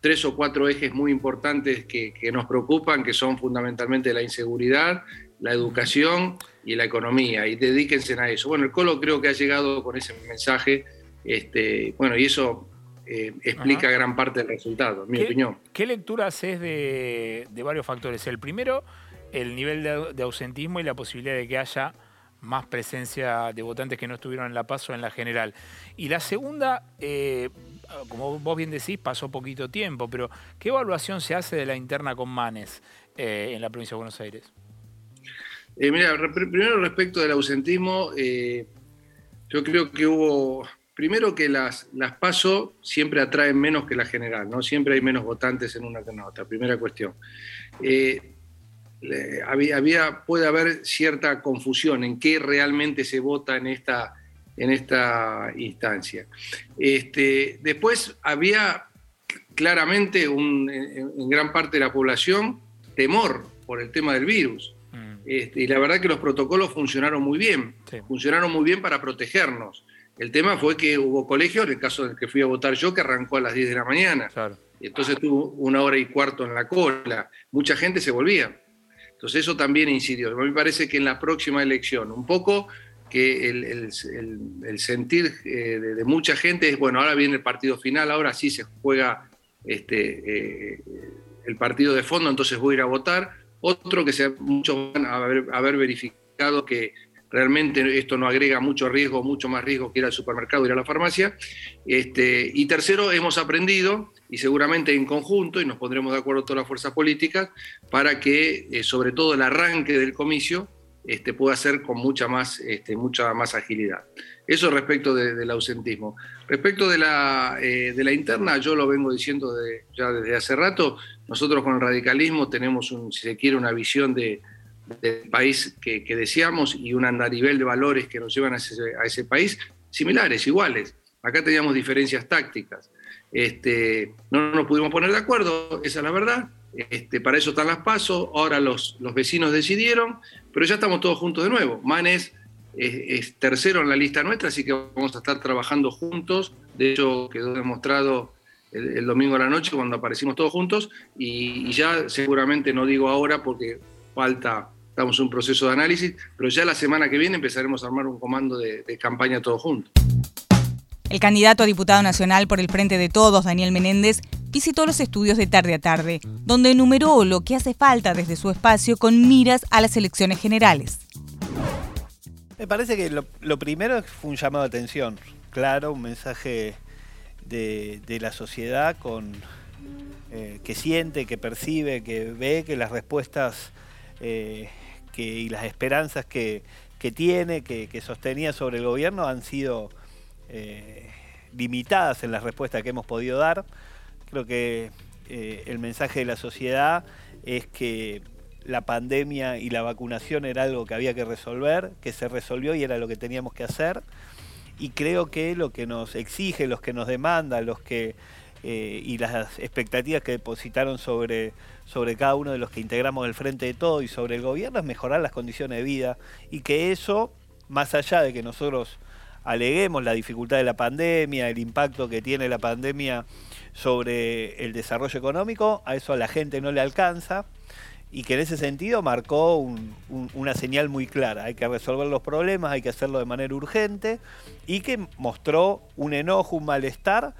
tres 0.00 0.24
o 0.24 0.34
cuatro 0.34 0.66
ejes 0.68 0.94
muy 0.94 1.10
importantes 1.12 1.84
que, 1.84 2.14
que 2.14 2.32
nos 2.32 2.46
preocupan, 2.46 3.02
que 3.02 3.12
son 3.12 3.36
fundamentalmente 3.38 4.14
la 4.14 4.22
inseguridad, 4.22 5.02
la 5.40 5.52
educación 5.52 6.36
y 6.64 6.74
la 6.76 6.84
economía, 6.84 7.46
y 7.46 7.56
dedíquense 7.56 8.14
a 8.20 8.28
eso. 8.30 8.48
Bueno, 8.48 8.64
el 8.64 8.70
Colo 8.70 9.00
creo 9.00 9.20
que 9.20 9.28
ha 9.28 9.32
llegado 9.32 9.82
con 9.82 9.96
ese 9.96 10.14
mensaje, 10.28 10.84
este, 11.24 11.94
bueno, 11.98 12.16
y 12.16 12.26
eso 12.26 12.68
eh, 13.06 13.32
explica 13.42 13.90
gran 13.90 14.14
parte 14.14 14.40
del 14.40 14.48
resultado, 14.48 15.04
en 15.04 15.10
mi 15.10 15.18
¿Qué- 15.18 15.24
opinión. 15.24 15.58
¿Qué 15.72 15.86
lectura 15.86 16.26
haces 16.26 16.60
de, 16.60 17.46
de 17.50 17.62
varios 17.62 17.86
factores? 17.86 18.26
El 18.26 18.38
primero, 18.38 18.84
el 19.32 19.56
nivel 19.56 19.82
de, 19.82 19.96
au- 19.96 20.12
de 20.12 20.22
ausentismo 20.22 20.80
y 20.80 20.82
la 20.82 20.94
posibilidad 20.94 21.34
de 21.34 21.48
que 21.48 21.58
haya 21.58 21.94
más 22.42 22.66
presencia 22.66 23.52
de 23.52 23.62
votantes 23.62 23.98
que 23.98 24.08
no 24.08 24.14
estuvieron 24.14 24.46
en 24.46 24.54
la 24.54 24.64
PASO 24.64 24.94
en 24.94 25.00
la 25.02 25.10
general. 25.10 25.54
Y 25.96 26.08
la 26.08 26.20
segunda, 26.20 26.84
eh, 26.98 27.50
como 28.08 28.38
vos 28.38 28.56
bien 28.56 28.70
decís, 28.70 28.96
pasó 28.98 29.30
poquito 29.30 29.68
tiempo, 29.70 30.08
pero 30.08 30.30
¿qué 30.58 30.70
evaluación 30.70 31.20
se 31.20 31.34
hace 31.34 31.56
de 31.56 31.66
la 31.66 31.76
interna 31.76 32.14
con 32.14 32.28
Manes? 32.28 32.82
eh, 33.16 33.52
en 33.54 33.60
la 33.60 33.68
provincia 33.68 33.94
de 33.94 33.98
Buenos 33.98 34.18
Aires? 34.20 34.50
Eh, 35.76 35.90
mira, 35.90 36.16
primero 36.32 36.80
respecto 36.80 37.20
del 37.20 37.30
ausentismo, 37.32 38.10
eh, 38.16 38.66
yo 39.48 39.64
creo 39.64 39.90
que 39.90 40.06
hubo, 40.06 40.68
primero 40.94 41.34
que 41.34 41.48
las, 41.48 41.88
las 41.94 42.12
PASO 42.16 42.74
siempre 42.82 43.20
atraen 43.20 43.58
menos 43.58 43.86
que 43.86 43.94
la 43.94 44.04
general, 44.04 44.48
¿no? 44.48 44.62
Siempre 44.62 44.94
hay 44.94 45.00
menos 45.00 45.24
votantes 45.24 45.74
en 45.76 45.84
una 45.84 46.02
que 46.02 46.10
en 46.10 46.20
otra, 46.20 46.44
primera 46.44 46.76
cuestión. 46.76 47.14
había, 49.46 49.76
había, 49.76 50.24
puede 50.26 50.46
haber 50.46 50.84
cierta 50.84 51.40
confusión 51.40 52.04
en 52.04 52.18
qué 52.18 52.38
realmente 52.38 53.04
se 53.04 53.20
vota 53.20 53.56
en 53.56 53.66
esta, 53.66 54.14
en 54.56 54.70
esta 54.70 55.52
instancia. 55.56 56.26
Este, 56.78 57.58
después 57.62 58.16
había 58.22 58.86
claramente 59.54 60.24
en 60.24 61.30
gran 61.30 61.52
parte 61.52 61.78
de 61.78 61.84
la 61.84 61.92
población 61.92 62.60
temor 62.94 63.46
por 63.66 63.80
el 63.80 63.90
tema 63.90 64.14
del 64.14 64.26
virus. 64.26 64.74
Este, 65.24 65.62
y 65.62 65.66
la 65.66 65.78
verdad 65.78 66.00
que 66.00 66.08
los 66.08 66.18
protocolos 66.18 66.72
funcionaron 66.72 67.22
muy 67.22 67.38
bien, 67.38 67.76
funcionaron 68.08 68.50
muy 68.50 68.64
bien 68.64 68.80
para 68.82 69.00
protegernos. 69.00 69.84
El 70.18 70.30
tema 70.30 70.58
fue 70.58 70.76
que 70.76 70.98
hubo 70.98 71.26
colegios, 71.26 71.66
en 71.66 71.72
el 71.72 71.78
caso 71.78 72.06
del 72.06 72.16
que 72.16 72.28
fui 72.28 72.42
a 72.42 72.46
votar 72.46 72.74
yo, 72.74 72.92
que 72.92 73.00
arrancó 73.00 73.38
a 73.38 73.40
las 73.40 73.54
10 73.54 73.68
de 73.70 73.74
la 73.74 73.84
mañana. 73.84 74.28
Entonces 74.80 75.16
tuvo 75.18 75.50
una 75.52 75.82
hora 75.82 75.98
y 75.98 76.06
cuarto 76.06 76.44
en 76.44 76.54
la 76.54 76.68
cola. 76.68 77.30
Mucha 77.50 77.76
gente 77.76 78.00
se 78.00 78.10
volvía. 78.10 78.60
Entonces 79.12 79.40
eso 79.40 79.56
también 79.56 79.88
incidió. 79.88 80.30
A 80.30 80.34
mí 80.34 80.46
me 80.46 80.52
parece 80.52 80.88
que 80.88 80.96
en 80.96 81.04
la 81.04 81.18
próxima 81.18 81.62
elección, 81.62 82.10
un 82.10 82.26
poco 82.26 82.68
que 83.10 83.50
el, 83.50 83.92
sentir 84.78 85.32
eh, 85.44 85.78
de, 85.78 86.04
mucha 86.04 86.36
gente 86.36 86.68
es, 86.68 86.78
bueno, 86.78 87.00
ahora 87.00 87.14
viene 87.14 87.34
el 87.34 87.42
partido 87.42 87.76
final, 87.76 88.10
ahora 88.10 88.32
sí 88.32 88.50
se 88.50 88.64
juega 88.64 89.28
este, 89.64 90.74
eh, 90.74 90.84
el 91.44 91.56
partido 91.56 91.92
de 91.92 92.02
fondo, 92.02 92.30
entonces 92.30 92.58
voy 92.58 92.74
a 92.74 92.76
ir 92.76 92.80
a 92.82 92.86
votar. 92.86 93.39
Otro 93.60 94.04
que 94.04 94.12
se, 94.12 94.30
muchos 94.30 94.92
van 94.92 95.06
a 95.06 95.16
haber, 95.16 95.76
verificado 95.76 96.64
que 96.64 96.94
realmente 97.30 97.98
esto 97.98 98.16
no 98.16 98.26
agrega 98.26 98.60
mucho 98.60 98.88
riesgo, 98.88 99.22
mucho 99.22 99.48
más 99.48 99.62
riesgo 99.62 99.92
que 99.92 100.00
ir 100.00 100.04
al 100.04 100.12
supermercado, 100.12 100.66
ir 100.66 100.72
a 100.72 100.76
la 100.76 100.84
farmacia. 100.84 101.36
Este, 101.86 102.50
y 102.52 102.66
tercero, 102.66 103.12
hemos 103.12 103.38
aprendido, 103.38 104.12
y 104.28 104.38
seguramente 104.38 104.94
en 104.94 105.04
conjunto, 105.04 105.60
y 105.60 105.66
nos 105.66 105.76
pondremos 105.76 106.12
de 106.12 106.18
acuerdo 106.18 106.44
todas 106.44 106.62
las 106.62 106.68
fuerzas 106.68 106.92
políticas, 106.92 107.50
para 107.90 108.18
que 108.18 108.68
eh, 108.70 108.82
sobre 108.82 109.12
todo 109.12 109.34
el 109.34 109.42
arranque 109.42 109.98
del 109.98 110.12
comicio 110.12 110.68
este, 111.04 111.34
pueda 111.34 111.56
ser 111.56 111.82
con 111.82 111.98
mucha 111.98 112.28
más, 112.28 112.60
este, 112.60 112.96
mucha 112.96 113.32
más 113.34 113.54
agilidad. 113.54 114.04
Eso 114.46 114.70
respecto 114.70 115.14
del 115.14 115.50
ausentismo. 115.50 116.16
Respecto 116.48 116.88
de 116.88 116.98
la, 116.98 117.58
eh, 117.60 117.92
de 117.92 118.04
la 118.04 118.12
interna, 118.12 118.58
yo 118.58 118.74
lo 118.74 118.86
vengo 118.86 119.12
diciendo 119.12 119.54
ya 119.96 120.10
desde 120.10 120.36
hace 120.36 120.56
rato, 120.56 120.98
nosotros 121.28 121.62
con 121.62 121.74
el 121.74 121.80
radicalismo 121.80 122.48
tenemos, 122.48 122.94
si 123.10 123.20
se 123.20 123.36
quiere, 123.36 123.56
una 123.56 123.72
visión 123.72 124.12
de, 124.12 124.42
del 125.00 125.28
país 125.30 125.76
que, 125.80 126.04
deseamos 126.08 126.74
y 126.74 126.92
un 126.94 127.04
andarivel 127.04 127.58
de 127.58 127.64
valores 127.64 128.08
que 128.08 128.20
nos 128.20 128.34
llevan 128.34 128.54
a 128.54 128.56
ese, 128.56 129.24
país 129.24 129.58
similares, 129.90 130.46
iguales. 130.46 130.94
Acá 131.22 131.44
teníamos 131.44 131.74
diferencias 131.74 132.28
tácticas. 132.28 132.90
Este, 133.32 134.14
no 134.30 134.52
nos 134.52 134.66
pudimos 134.66 134.90
poner 134.90 135.12
de 135.12 135.18
acuerdo, 135.18 135.80
esa 135.84 136.00
es 136.00 136.04
la 136.04 136.10
verdad. 136.10 136.48
Este, 136.72 137.20
para 137.20 137.38
eso 137.38 137.50
están 137.50 137.66
las 137.66 137.78
pasos, 137.78 138.28
ahora 138.34 138.60
los, 138.60 138.96
los 139.00 139.12
vecinos 139.12 139.52
decidieron, 139.52 140.18
pero 140.52 140.66
ya 140.66 140.74
estamos 140.74 141.00
todos 141.00 141.18
juntos 141.18 141.44
de 141.44 141.50
nuevo. 141.50 141.80
Manes 141.82 142.32
es, 142.76 143.34
tercero 143.36 143.80
en 143.80 143.88
la 143.88 143.96
lista 143.96 144.22
nuestra, 144.22 144.48
así 144.48 144.64
que 144.64 144.72
vamos 144.72 145.14
a 145.14 145.18
estar 145.18 145.40
trabajando 145.40 145.90
juntos. 145.90 146.52
De 146.76 146.92
hecho, 146.92 147.28
quedó 147.30 147.52
demostrado 147.54 148.32
el, 148.72 149.04
domingo 149.04 149.36
a 149.36 149.40
la 149.40 149.48
noche 149.48 149.72
cuando 149.74 149.96
aparecimos 149.96 150.36
todos 150.36 150.52
juntos 150.52 150.90
y, 151.18 151.70
ya 151.72 152.08
seguramente 152.08 152.72
no 152.72 152.86
digo 152.86 153.08
ahora 153.08 153.42
porque 153.42 153.80
falta, 154.14 154.68
estamos 154.90 155.18
en 155.18 155.24
un 155.24 155.30
proceso 155.30 155.66
de 155.66 155.72
análisis, 155.72 156.14
pero 156.36 156.48
ya 156.48 156.64
la 156.64 156.74
semana 156.74 157.10
que 157.10 157.18
viene 157.18 157.36
empezaremos 157.36 157.82
a 157.82 157.88
armar 157.88 158.06
un 158.06 158.20
comando 158.20 158.58
de, 158.58 158.82
de 158.82 158.98
campaña 158.98 159.42
todos 159.42 159.60
juntos. 159.60 159.90
El 161.08 161.18
candidato 161.18 161.64
a 161.64 161.66
diputado 161.66 162.04
nacional 162.04 162.46
por 162.46 162.60
el 162.60 162.68
Frente 162.68 162.96
de 162.96 163.08
Todos, 163.08 163.44
Daniel 163.44 163.72
Menéndez, 163.72 164.20
visitó 164.50 164.86
los 164.86 165.00
estudios 165.00 165.38
de 165.38 165.46
tarde 165.46 165.74
a 165.74 165.78
tarde, 165.78 166.20
donde 166.24 166.72
enumeró 166.72 167.24
lo 167.24 167.40
que 167.40 167.56
hace 167.56 167.74
falta 167.74 168.14
desde 168.14 168.36
su 168.36 168.50
espacio 168.50 168.96
con 168.96 169.28
miras 169.28 169.64
a 169.70 169.80
las 169.80 169.96
elecciones 169.96 170.40
generales. 170.40 170.98
Me 172.58 172.66
parece 172.66 172.96
que 172.96 173.08
lo, 173.08 173.58
primero 173.58 174.02
fue 174.02 174.30
un 174.30 174.36
llamado 174.36 174.64
de 174.64 174.68
atención, 174.68 175.18
claro, 175.50 175.92
un 175.92 176.02
mensaje 176.02 176.74
de, 177.46 178.18
la 178.20 178.32
sociedad 178.32 178.96
con, 178.98 179.32
eh, 180.30 180.60
que 180.62 180.74
siente, 180.74 181.24
que 181.24 181.38
percibe, 181.38 182.02
que 182.02 182.32
ve 182.32 182.64
que 182.66 182.76
las 182.76 182.90
respuestas 182.90 183.72
eh, 184.20 184.68
y 185.16 185.48
las 185.48 185.64
esperanzas 185.64 186.24
que, 186.24 186.62
tiene, 187.14 187.62
que, 187.62 188.00
sostenía 188.00 188.52
sobre 188.52 188.78
el 188.78 188.84
gobierno 188.84 189.26
han 189.26 189.42
sido 189.42 189.90
eh, 190.48 191.10
limitadas 191.56 192.24
en 192.24 192.32
las 192.32 192.42
respuestas 192.42 192.82
que 192.82 192.90
hemos 192.90 193.06
podido 193.06 193.38
dar. 193.38 193.64
Creo 194.30 194.46
que 194.46 194.90
el 195.28 195.78
mensaje 195.78 196.20
de 196.20 196.24
la 196.24 196.36
sociedad 196.36 197.04
es 197.44 197.66
que 197.66 198.22
la 198.64 198.82
pandemia 198.82 199.58
y 199.58 199.70
la 199.70 199.82
vacunación 199.82 200.44
era 200.44 200.64
algo 200.64 200.86
que 200.86 200.94
había 200.94 201.14
que 201.14 201.24
resolver, 201.24 201.92
que 202.00 202.12
se 202.12 202.28
resolvió 202.28 202.74
y 202.74 202.82
era 202.82 202.98
lo 202.98 203.08
que 203.08 203.16
teníamos 203.16 203.52
que 203.52 203.64
hacer. 203.64 204.02
Y 204.78 204.90
creo 204.90 205.30
que 205.30 205.54
lo 205.54 205.70
que 205.70 205.86
nos 205.86 206.14
exige, 206.14 206.66
los 206.66 206.80
que 206.80 206.92
nos 206.92 207.06
demanda, 207.06 207.60
los 207.60 207.80
que 207.80 208.14
eh, 208.62 209.02
y 209.04 209.16
las 209.16 209.58
expectativas 209.58 210.22
que 210.22 210.32
depositaron 210.32 210.98
sobre, 210.98 211.54
sobre 211.86 212.16
cada 212.16 212.34
uno 212.34 212.52
de 212.52 212.58
los 212.58 212.70
que 212.70 212.80
integramos 212.80 213.26
el 213.26 213.32
Frente 213.32 213.64
de 213.64 213.72
Todo 213.72 214.02
y 214.02 214.08
sobre 214.08 214.36
el 214.36 214.42
gobierno 214.42 214.78
es 214.78 214.84
mejorar 214.84 215.20
las 215.20 215.32
condiciones 215.32 215.78
de 215.78 215.84
vida 215.84 216.18
y 216.50 216.60
que 216.60 216.92
eso, 216.92 217.32
más 217.68 217.94
allá 217.94 218.20
de 218.20 218.34
que 218.34 218.42
nosotros 218.42 218.98
aleguemos 219.44 220.04
la 220.04 220.12
dificultad 220.12 220.58
de 220.58 220.64
la 220.64 220.74
pandemia, 220.74 221.48
el 221.48 221.58
impacto 221.58 222.10
que 222.10 222.20
tiene 222.20 222.50
la 222.50 222.58
pandemia 222.58 223.24
sobre 223.72 224.64
el 224.64 224.72
desarrollo 224.72 225.18
económico, 225.18 225.82
a 225.84 225.96
eso 225.96 226.12
a 226.12 226.16
la 226.16 226.28
gente 226.28 226.60
no 226.60 226.72
le 226.72 226.80
alcanza 226.80 227.44
y 228.12 228.24
que 228.24 228.34
en 228.34 228.40
ese 228.40 228.56
sentido 228.56 229.02
marcó 229.02 229.64
una 230.34 230.54
señal 230.54 230.88
muy 230.88 231.06
clara. 231.06 231.44
Hay 231.44 231.54
que 231.54 231.68
resolver 231.68 232.08
los 232.08 232.22
problemas, 232.22 232.72
hay 232.72 232.82
que 232.82 232.88
hacerlo 232.88 233.20
de 233.20 233.24
manera 233.24 233.54
urgente 233.54 234.18
y 234.66 234.80
que 234.80 235.06
mostró 235.16 235.82
un 235.96 236.12
enojo, 236.12 236.56
un 236.56 236.64
malestar 236.64 237.34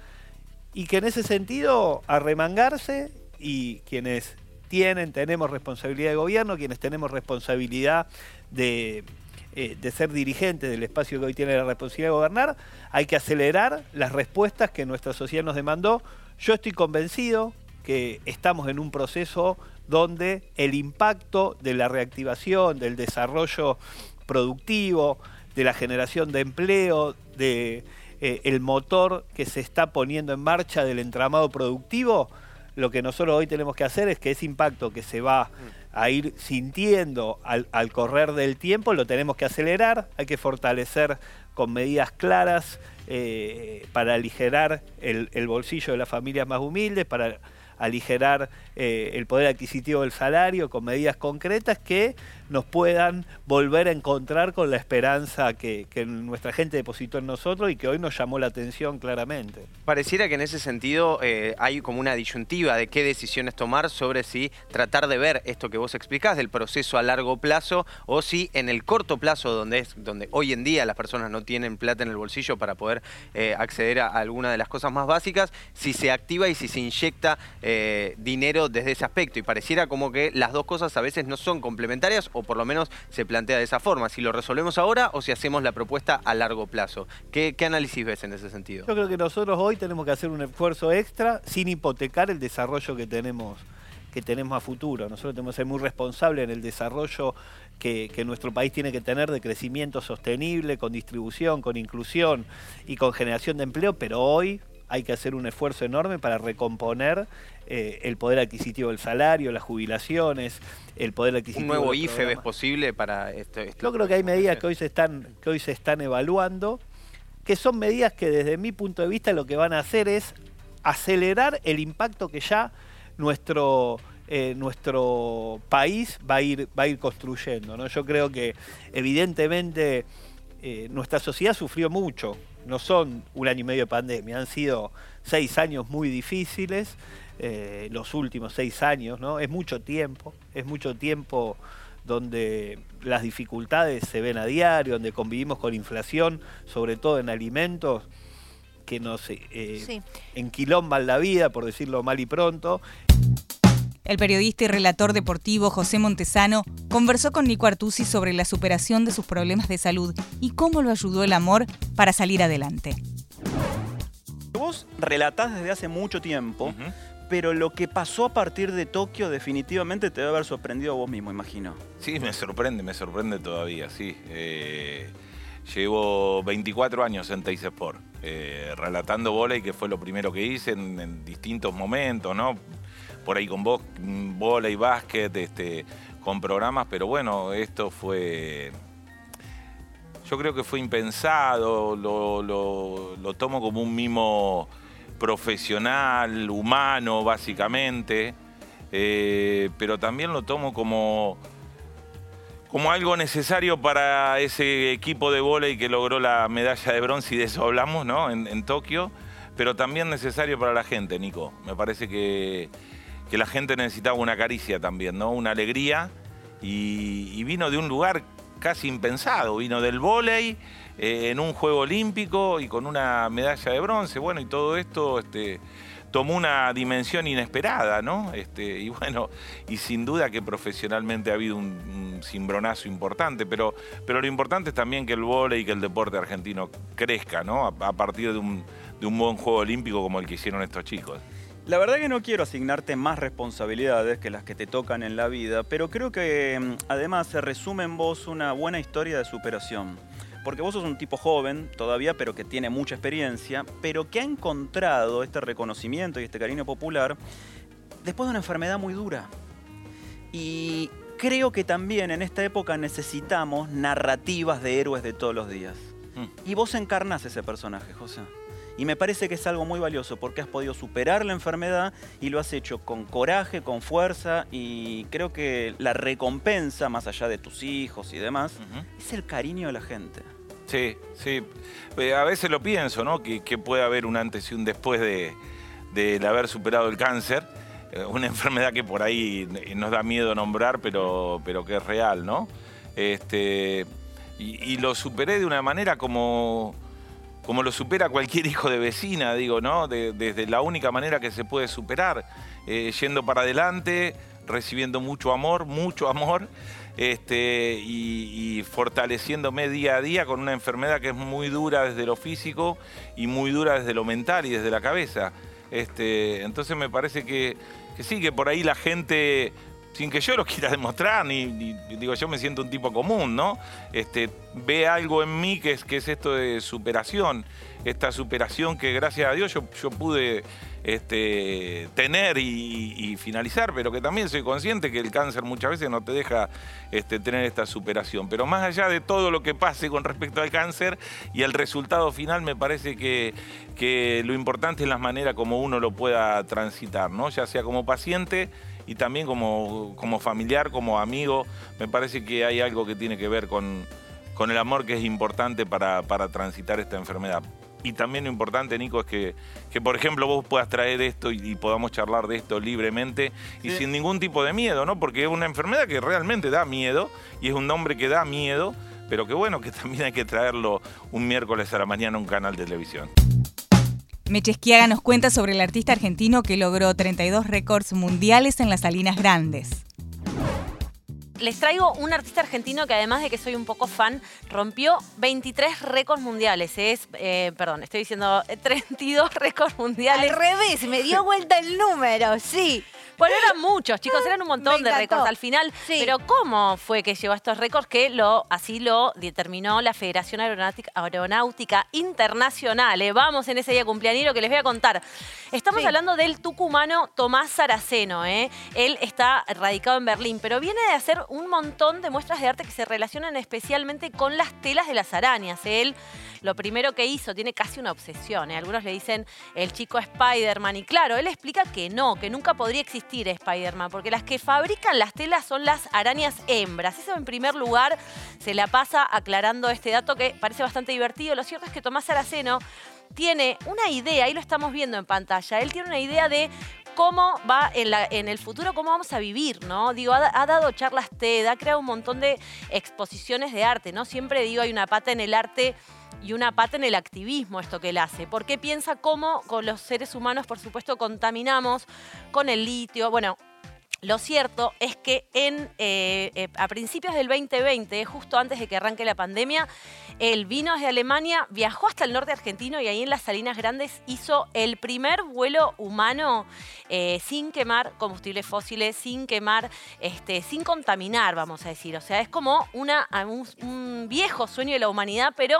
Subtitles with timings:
[0.73, 4.37] y que en ese sentido arremangarse y quienes
[4.69, 8.07] tienen, tenemos responsabilidad de gobierno, quienes tenemos responsabilidad
[8.51, 9.03] de,
[9.53, 12.57] eh, de ser dirigentes del espacio que hoy tiene la responsabilidad de gobernar,
[12.91, 16.01] hay que acelerar las respuestas que nuestra sociedad nos demandó.
[16.39, 22.95] Yo estoy convencido que estamos en un proceso donde el impacto de la reactivación, del
[22.95, 23.77] desarrollo
[24.25, 25.17] productivo,
[25.55, 27.83] de la generación de empleo, de
[28.21, 32.29] eh, el motor que se está poniendo en marcha del entramado productivo,
[32.75, 35.49] lo que nosotros hoy tenemos que hacer es que ese impacto que se va
[35.93, 41.17] a ir sintiendo al, correr del tiempo, lo tenemos que acelerar, hay que fortalecer
[41.53, 47.39] con medidas claras eh, para aligerar el, bolsillo de las familias más humildes, para
[47.77, 52.15] aligerar eh, el poder adquisitivo del salario con medidas concretas que
[52.51, 57.75] nos puedan volver a encontrar con la esperanza que, nuestra gente depositó en nosotros y
[57.75, 59.65] que hoy nos llamó la atención claramente.
[59.85, 64.23] Pareciera que en ese sentido eh, hay como una disyuntiva de qué decisiones tomar sobre
[64.23, 68.49] si tratar de ver esto que vos explicás del proceso a largo plazo o si
[68.53, 72.03] en el corto plazo, donde, es, donde hoy en día las personas no tienen plata
[72.03, 73.01] en el bolsillo para poder
[73.33, 76.81] eh, acceder a alguna de las cosas más básicas, si se activa y si se
[76.81, 79.39] inyecta eh, dinero desde ese aspecto.
[79.39, 82.89] Y pareciera como que las dos cosas a veces no son complementarias por lo menos
[83.09, 84.09] se plantea de esa forma.
[84.09, 87.07] Si lo resolvemos ahora o si hacemos la propuesta a largo plazo.
[87.31, 88.85] ¿Qué, análisis ves en ese sentido?
[88.87, 92.95] Yo creo que nosotros hoy tenemos que hacer un esfuerzo extra sin hipotecar el desarrollo
[92.95, 93.57] que tenemos
[94.13, 95.07] que tenemos a futuro.
[95.07, 97.33] Nosotros tenemos que ser muy responsables en el desarrollo
[97.79, 102.45] que, nuestro país tiene que tener de crecimiento sostenible, con distribución, con inclusión
[102.85, 107.25] y con generación de empleo, pero hoy hay que hacer un esfuerzo enorme para recomponer
[107.65, 110.59] eh, el poder adquisitivo del salario, las jubilaciones,
[110.97, 111.71] el poder adquisitivo.
[111.71, 112.43] ¿Un nuevo IFE es programa.
[112.43, 113.61] posible para esto?
[113.61, 113.81] esto?
[113.81, 116.81] Yo creo que hay medidas que hoy se están, que hoy se están evaluando,
[117.45, 120.33] que son medidas que desde mi punto de vista lo que van a hacer es
[120.83, 122.73] acelerar el impacto que ya
[123.17, 127.77] nuestro, eh, nuestro país va a ir, va a ir construyendo.
[127.77, 127.87] ¿no?
[127.87, 128.55] Yo creo que
[128.91, 130.03] evidentemente
[130.61, 132.37] eh, nuestra sociedad sufrió mucho.
[132.65, 134.91] No son un año y medio de pandemia, han sido
[135.23, 136.95] seis años muy difíciles,
[137.39, 139.39] eh, los últimos seis años, ¿no?
[139.39, 141.57] Es mucho tiempo, es mucho tiempo
[142.05, 148.03] donde las dificultades se ven a diario, donde convivimos con inflación, sobre todo en alimentos,
[148.85, 150.01] que nos eh, Sí.
[150.35, 152.81] enquilomban la vida, por decirlo mal y pronto.
[154.03, 159.11] El periodista y relator deportivo José Montesano conversó con Nico Artusi sobre la superación de
[159.11, 162.95] sus problemas de salud y cómo lo ayudó el amor para salir adelante.
[164.51, 166.73] Vos relatás desde hace mucho tiempo,
[167.29, 171.09] pero lo que pasó a partir de Tokio definitivamente te debe haber sorprendido a vos
[171.09, 171.75] mismo, imagino.
[171.99, 174.17] Sí, me sorprende, me sorprende todavía, sí.
[174.29, 175.09] Eh,
[175.75, 180.71] llevo 24 años en Teis Sport, eh, relatando volei, que fue lo primero que hice
[180.71, 182.57] en, en distintos momentos, ¿no?
[183.25, 185.85] Por ahí con vos, mm, volei, básquet, este,
[186.23, 188.71] con programas, pero bueno, esto fue...
[190.29, 194.69] Yo creo que fue impensado, lo, lo- tomo como un mimo
[195.19, 198.33] profesional, humano, básicamente,
[198.91, 201.37] eh, pero también lo tomo como
[202.69, 207.37] como algo necesario para ese equipo de vóley que logró la medalla de bronce y
[207.37, 208.31] de eso hablamos, ¿no?
[208.31, 209.11] En Tokio,
[209.57, 211.51] pero también necesario para la gente, Nico.
[211.65, 212.69] Me parece que,
[213.31, 215.31] que la gente necesitaba una caricia también, ¿no?
[215.31, 216.09] Una alegría
[216.61, 218.23] y, vino de un lugar
[218.59, 220.57] casi impensado, vino del vóley
[220.97, 225.17] eh, en un juego olímpico y con una medalla de bronce, bueno, y todo esto
[225.19, 225.61] este,
[226.11, 228.33] tomó una dimensión inesperada, ¿no?
[228.33, 229.29] Este, y bueno,
[229.69, 231.67] y sin duda que profesionalmente ha habido un,
[232.17, 233.73] un cimbronazo importante, pero,
[234.05, 237.65] pero lo importante es también que el vóley y que el deporte argentino crezca, ¿no?
[237.65, 238.65] A, a partir de un,
[238.99, 241.21] de un buen juego olímpico como el que hicieron estos chicos.
[241.67, 245.27] La verdad que no quiero asignarte más responsabilidades que las que te tocan en la
[245.27, 249.97] vida, pero creo que mm, además se resume en vos una buena historia de superación.
[250.43, 254.23] Porque vos sos un tipo joven todavía, pero que tiene mucha experiencia, pero que ha
[254.23, 257.15] encontrado este reconocimiento y este cariño popular
[258.03, 259.29] después de una enfermedad muy dura.
[260.31, 265.77] Y creo que también en esta época necesitamos narrativas de héroes de todos los días.
[266.43, 268.21] Y vos encarnás ese personaje, José.
[268.77, 272.29] Y me parece que es algo muy valioso porque has podido superar la enfermedad y
[272.29, 277.37] lo has hecho con coraje, con fuerza y creo que la recompensa, más allá de
[277.37, 278.53] tus hijos y demás,
[278.97, 280.21] es el cariño de la gente.
[280.65, 281.43] Sí, sí.
[281.97, 283.21] Eh, A veces lo pienso, ¿no?
[283.21, 285.33] Que, que puede haber un antes y un después de,
[285.93, 287.43] del haber superado el cáncer.
[287.91, 292.25] Eh, Una enfermedad que por ahí nos da miedo nombrar, pero, pero que es real,
[292.25, 292.47] ¿no?
[292.95, 293.85] Este,
[294.39, 296.73] y, y lo superé de una manera como,
[297.45, 299.87] como lo supera cualquier hijo de vecina, digo, ¿no?
[299.87, 302.25] De- desde la única manera que se puede superar,
[302.67, 304.15] eh, yendo para adelante,
[304.47, 306.47] recibiendo mucho amor, mucho amor,
[306.97, 312.05] este, y, y fortaleciéndome día a día con una enfermedad que es muy dura desde
[312.05, 312.77] lo físico
[313.15, 315.31] y muy dura desde lo mental y desde la cabeza.
[315.71, 317.55] Este, entonces me parece que,
[317.95, 319.53] que sí, que por ahí la gente
[319.93, 323.57] sin que yo lo quiera demostrar, ni, digo, yo me siento un tipo común, ¿no?
[323.93, 327.45] Este, ve algo en mí que es, que es esto de superación,
[327.85, 330.43] esta superación que gracias a Dios yo, yo pude
[330.83, 336.01] este, tener y, finalizar, pero que también soy consciente que el cáncer muchas veces no
[336.01, 336.49] te deja
[336.91, 338.29] este, tener esta superación.
[338.29, 340.97] Pero más allá de todo lo que pase con respecto al cáncer
[341.33, 343.33] y el resultado final, me parece que,
[344.25, 347.29] lo importante es la manera como uno lo pueda transitar, ¿no?
[347.29, 348.49] Ya sea como paciente
[348.85, 351.45] y también como, familiar, como amigo,
[351.79, 353.85] me parece que hay algo que tiene que ver con,
[354.39, 357.43] el amor que es importante para transitar esta enfermedad.
[357.83, 359.35] Y también lo importante, Nico, es que,
[359.71, 363.31] que, por ejemplo, vos puedas traer esto y, y podamos charlar de esto libremente
[363.63, 364.99] y sin ningún tipo de miedo, ¿no?
[364.99, 367.09] Porque es una enfermedad que realmente da miedo
[367.41, 368.75] y es un nombre que da miedo,
[369.09, 372.27] pero que bueno, que también hay que traerlo un miércoles a la mañana a un
[372.27, 373.09] canal de televisión.
[374.29, 378.81] Meche Esquiaga nos cuenta sobre el artista argentino que logró 32 récords mundiales en las
[378.81, 379.83] Salinas Grandes.
[381.41, 385.81] Les traigo un artista argentino que además de que soy un poco fan, rompió 23
[385.81, 386.77] récords mundiales.
[386.77, 390.31] Es, eh, perdón, estoy diciendo eh, 32 récords mundiales.
[390.31, 392.83] Al revés, me dio vuelta el número, sí.
[393.21, 395.71] Bueno, eran muchos, chicos, eran un montón de récords al final.
[395.87, 397.85] Pero ¿cómo fue que llegó a estos récords?
[397.85, 402.99] Que lo, así lo determinó la Federación Aeronáutica, Aeronáutica Internacional.
[402.99, 403.11] eh.
[403.11, 405.03] Vamos en ese día cumpleañero que les voy a contar.
[405.51, 405.85] Estamos Sí.
[405.85, 408.25] hablando del tucumano Tomás Saraceno.
[408.25, 408.49] eh.
[408.73, 412.63] Él está radicado en Berlín, pero viene de hacer un montón de muestras de arte
[412.63, 415.59] que se relacionan especialmente con las telas de las arañas.
[415.65, 415.93] Él
[416.41, 418.49] lo primero que hizo, tiene casi una obsesión.
[418.49, 418.57] ¿eh?
[418.57, 420.75] Algunos le dicen el chico Spider-Man.
[420.77, 424.97] Y claro, él explica que no, que nunca podría existir Spider-Man, porque las que fabrican
[424.97, 426.97] las telas son las arañas hembras.
[426.97, 427.97] Eso en primer lugar
[428.39, 431.35] se la pasa aclarando este dato que parece bastante divertido.
[431.35, 432.59] Lo cierto es que Tomás Araceno
[433.13, 436.49] tiene una idea, ahí lo estamos viendo en pantalla, él tiene una idea de
[436.95, 439.93] cómo va en, la- en el futuro, cómo vamos a vivir, ¿no?
[439.93, 444.05] Digo, ha, dado charlas TED, ha creado un montón de exposiciones de arte, ¿no?
[444.05, 445.75] Siempre digo, hay una pata en el arte
[446.23, 449.81] y una pata en el activismo esto que él hace, porque piensa cómo con los
[449.81, 451.85] seres humanos, por supuesto, contaminamos
[452.31, 453.37] con el litio, bueno,
[454.03, 458.75] lo cierto es que en, eh, eh, a principios del 2020, justo antes de que
[458.75, 459.67] arranque la pandemia,
[460.17, 464.01] él vino desde Alemania, viajó hasta el norte argentino y ahí en las Salinas Grandes
[464.07, 466.47] hizo el primer vuelo humano
[466.89, 471.95] eh, sin quemar combustibles fósiles, sin quemar, este, sin contaminar, vamos a decir.
[471.95, 475.59] O sea, es como un viejo sueño de la humanidad, pero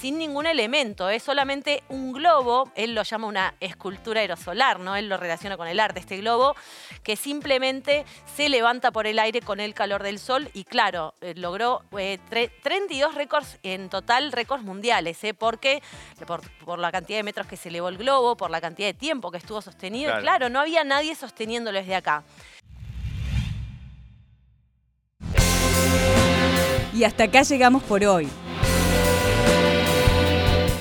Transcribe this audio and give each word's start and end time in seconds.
sin 0.00 0.18
ningún 0.18 0.46
elemento. 0.46 1.08
Es 1.08 1.22
solamente 1.22 1.82
un 1.88 2.12
globo, 2.12 2.70
él 2.74 2.94
lo 2.94 3.02
llama 3.02 3.26
una 3.26 3.54
escultura 3.60 4.20
aerosolar, 4.20 4.80
¿no? 4.80 4.96
Él 4.96 5.08
lo 5.08 5.16
relaciona 5.16 5.56
con 5.56 5.68
el 5.68 5.80
arte, 5.80 6.00
este 6.00 6.16
globo, 6.18 6.54
que 7.02 7.16
simplemente 7.16 8.04
se 8.36 8.48
levanta 8.48 8.90
por 8.90 9.06
el 9.06 9.18
aire 9.18 9.40
con 9.40 9.60
el 9.60 9.74
calor 9.74 10.02
del 10.02 10.18
sol 10.18 10.48
y 10.52 10.64
claro, 10.64 11.14
eh, 11.20 11.34
logró 11.36 11.82
eh, 11.98 12.18
tre- 12.30 12.50
32 12.62 13.14
récords 13.14 13.58
en 13.62 13.88
total, 13.88 14.32
récords 14.32 14.64
mundiales, 14.64 15.22
¿eh? 15.24 15.34
Porque 15.34 15.82
por, 16.26 16.42
por 16.64 16.78
la 16.78 16.90
cantidad 16.92 17.18
de 17.18 17.22
metros 17.22 17.46
que 17.46 17.56
se 17.56 17.68
elevó 17.68 17.88
el 17.88 17.98
globo, 17.98 18.36
por 18.36 18.50
la 18.50 18.60
cantidad 18.60 18.88
de 18.88 18.94
tiempo 18.94 19.30
que 19.30 19.38
estuvo 19.38 19.60
sostenido, 19.62 20.10
y 20.10 20.12
Claro. 20.12 20.22
claro, 20.22 20.48
no 20.50 20.60
había 20.60 20.84
nadie 20.84 21.14
sosteniéndolo 21.14 21.78
desde 21.78 21.94
acá. 21.94 22.22
Y 26.94 27.04
hasta 27.04 27.24
acá 27.24 27.42
llegamos 27.42 27.82
por 27.82 28.02
hoy. 28.04 28.28